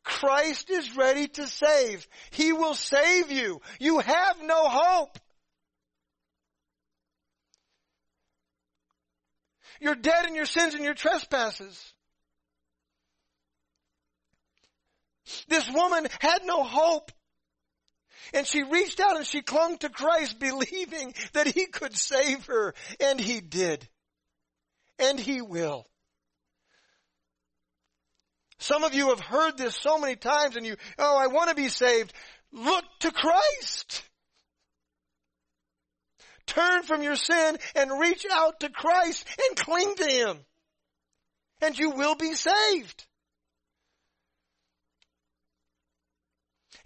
[0.02, 2.06] Christ is ready to save.
[2.30, 3.60] He will save you.
[3.78, 5.18] You have no hope.
[9.80, 11.94] You're dead in your sins and your trespasses.
[15.48, 17.12] This woman had no hope.
[18.32, 22.74] And she reached out and she clung to Christ believing that he could save her.
[23.00, 23.88] And he did.
[24.98, 25.86] And he will.
[28.58, 31.56] Some of you have heard this so many times and you, oh, I want to
[31.56, 32.12] be saved.
[32.52, 34.02] Look to Christ.
[36.46, 40.38] Turn from your sin and reach out to Christ and cling to Him.
[41.62, 43.06] And you will be saved.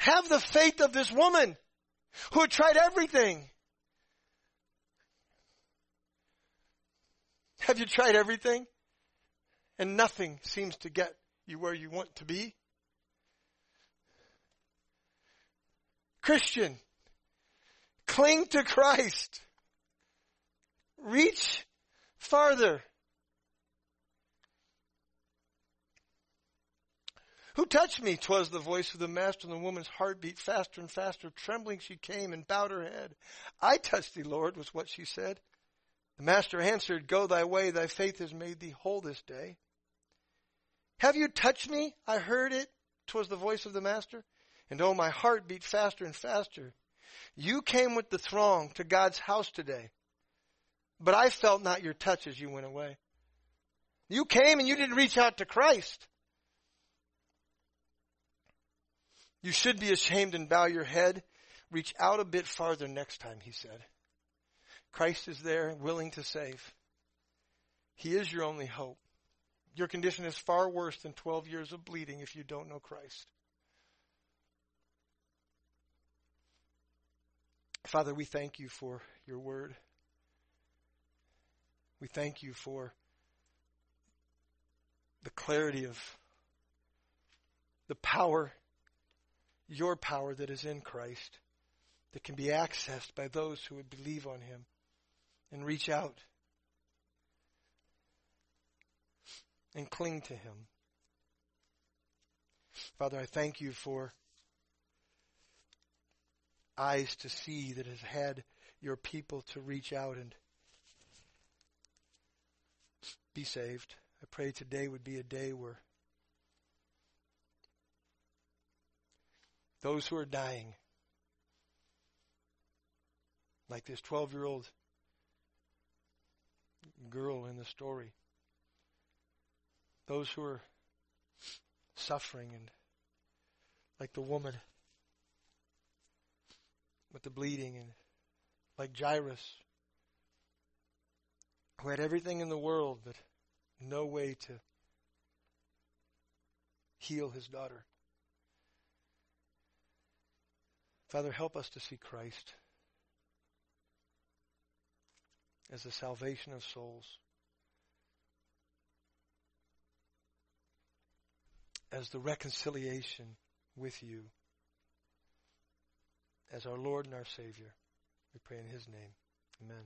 [0.04, 1.56] Have the faith of this woman
[2.34, 3.48] who had tried everything.
[7.60, 8.66] Have you tried everything?
[9.78, 11.14] And nothing seems to get
[11.46, 12.54] you where you want to be?
[16.20, 16.76] Christian,
[18.06, 19.40] cling to Christ.
[20.98, 21.64] Reach
[22.18, 22.82] farther.
[27.54, 28.16] Who touched me?
[28.16, 31.30] Twas the voice of the master, and the woman's heart beat faster and faster.
[31.30, 33.14] Trembling she came and bowed her head.
[33.60, 35.38] I touched thee, Lord, was what she said.
[36.18, 39.56] The master answered, Go thy way, thy faith has made thee whole this day.
[40.98, 41.94] Have you touched me?
[42.06, 42.68] I heard it.
[43.06, 44.24] Twas the voice of the master.
[44.70, 46.72] And oh, my heart beat faster and faster.
[47.36, 49.90] You came with the throng to God's house today,
[51.00, 52.96] but I felt not your touch as you went away.
[54.08, 56.06] You came and you didn't reach out to Christ.
[59.44, 61.22] You should be ashamed and bow your head.
[61.70, 63.78] Reach out a bit farther next time, he said.
[64.90, 66.72] Christ is there, willing to save.
[67.94, 68.96] He is your only hope.
[69.76, 73.26] Your condition is far worse than 12 years of bleeding if you don't know Christ.
[77.88, 79.76] Father, we thank you for your word.
[82.00, 82.94] We thank you for
[85.22, 85.98] the clarity of
[87.88, 88.50] the power,
[89.68, 91.38] your power that is in Christ,
[92.12, 94.66] that can be accessed by those who would believe on him
[95.52, 96.18] and reach out
[99.74, 100.66] and cling to Him.
[102.98, 104.12] Father, I thank you for
[106.76, 108.42] eyes to see that has had
[108.80, 110.34] your people to reach out and
[113.34, 113.94] be saved.
[114.22, 115.78] I pray today would be a day where
[119.84, 120.72] those who are dying,
[123.68, 124.66] like this 12 year old
[127.10, 128.14] girl in the story,
[130.06, 130.62] those who are
[131.96, 132.70] suffering and
[134.00, 134.54] like the woman
[137.12, 137.88] with the bleeding and
[138.78, 139.56] like Jairus
[141.82, 143.16] who had everything in the world but
[143.80, 144.54] no way to
[146.96, 147.84] heal his daughter.
[151.14, 152.54] Father, help us to see Christ
[155.72, 157.06] as the salvation of souls.
[161.92, 163.36] as the reconciliation
[163.76, 164.24] with you
[166.52, 167.72] as our Lord and our Savior.
[168.32, 169.12] We pray in His name.
[169.62, 169.84] Amen.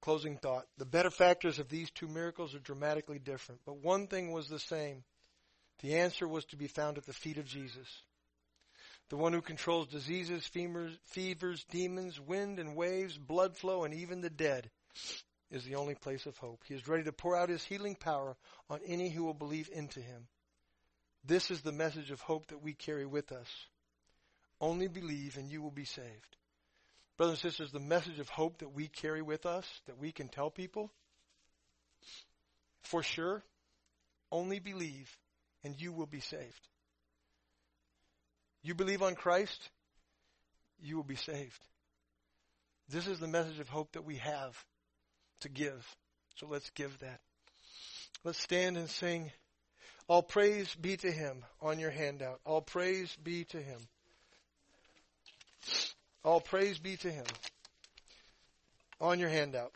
[0.00, 0.64] Closing thought.
[0.78, 5.04] The benefactors of these two miracles are dramatically different, but one thing was the same.
[5.82, 7.86] The answer was to be found at the feet of Jesus.
[9.10, 14.20] The one who controls diseases, fevers, fevers, demons, wind and waves, blood flow, and even
[14.20, 14.70] the dead
[15.50, 16.62] is the only place of hope.
[16.66, 18.36] He is ready to pour out his healing power
[18.68, 20.26] on any who will believe into him.
[21.24, 23.48] This is the message of hope that we carry with us.
[24.60, 26.36] Only believe and you will be saved.
[27.16, 30.28] Brothers and sisters, the message of hope that we carry with us, that we can
[30.28, 30.92] tell people,
[32.82, 33.42] for sure,
[34.30, 35.16] only believe
[35.64, 36.68] and you will be saved.
[38.68, 39.70] You believe on Christ,
[40.78, 41.58] you will be saved.
[42.90, 44.62] This is the message of hope that we have
[45.40, 45.86] to give.
[46.36, 47.20] So let's give that.
[48.24, 49.32] Let's stand and sing.
[50.06, 52.40] All praise be to him on your handout.
[52.44, 53.78] All praise be to him.
[56.22, 57.24] All praise be to him
[59.00, 59.72] on your handout.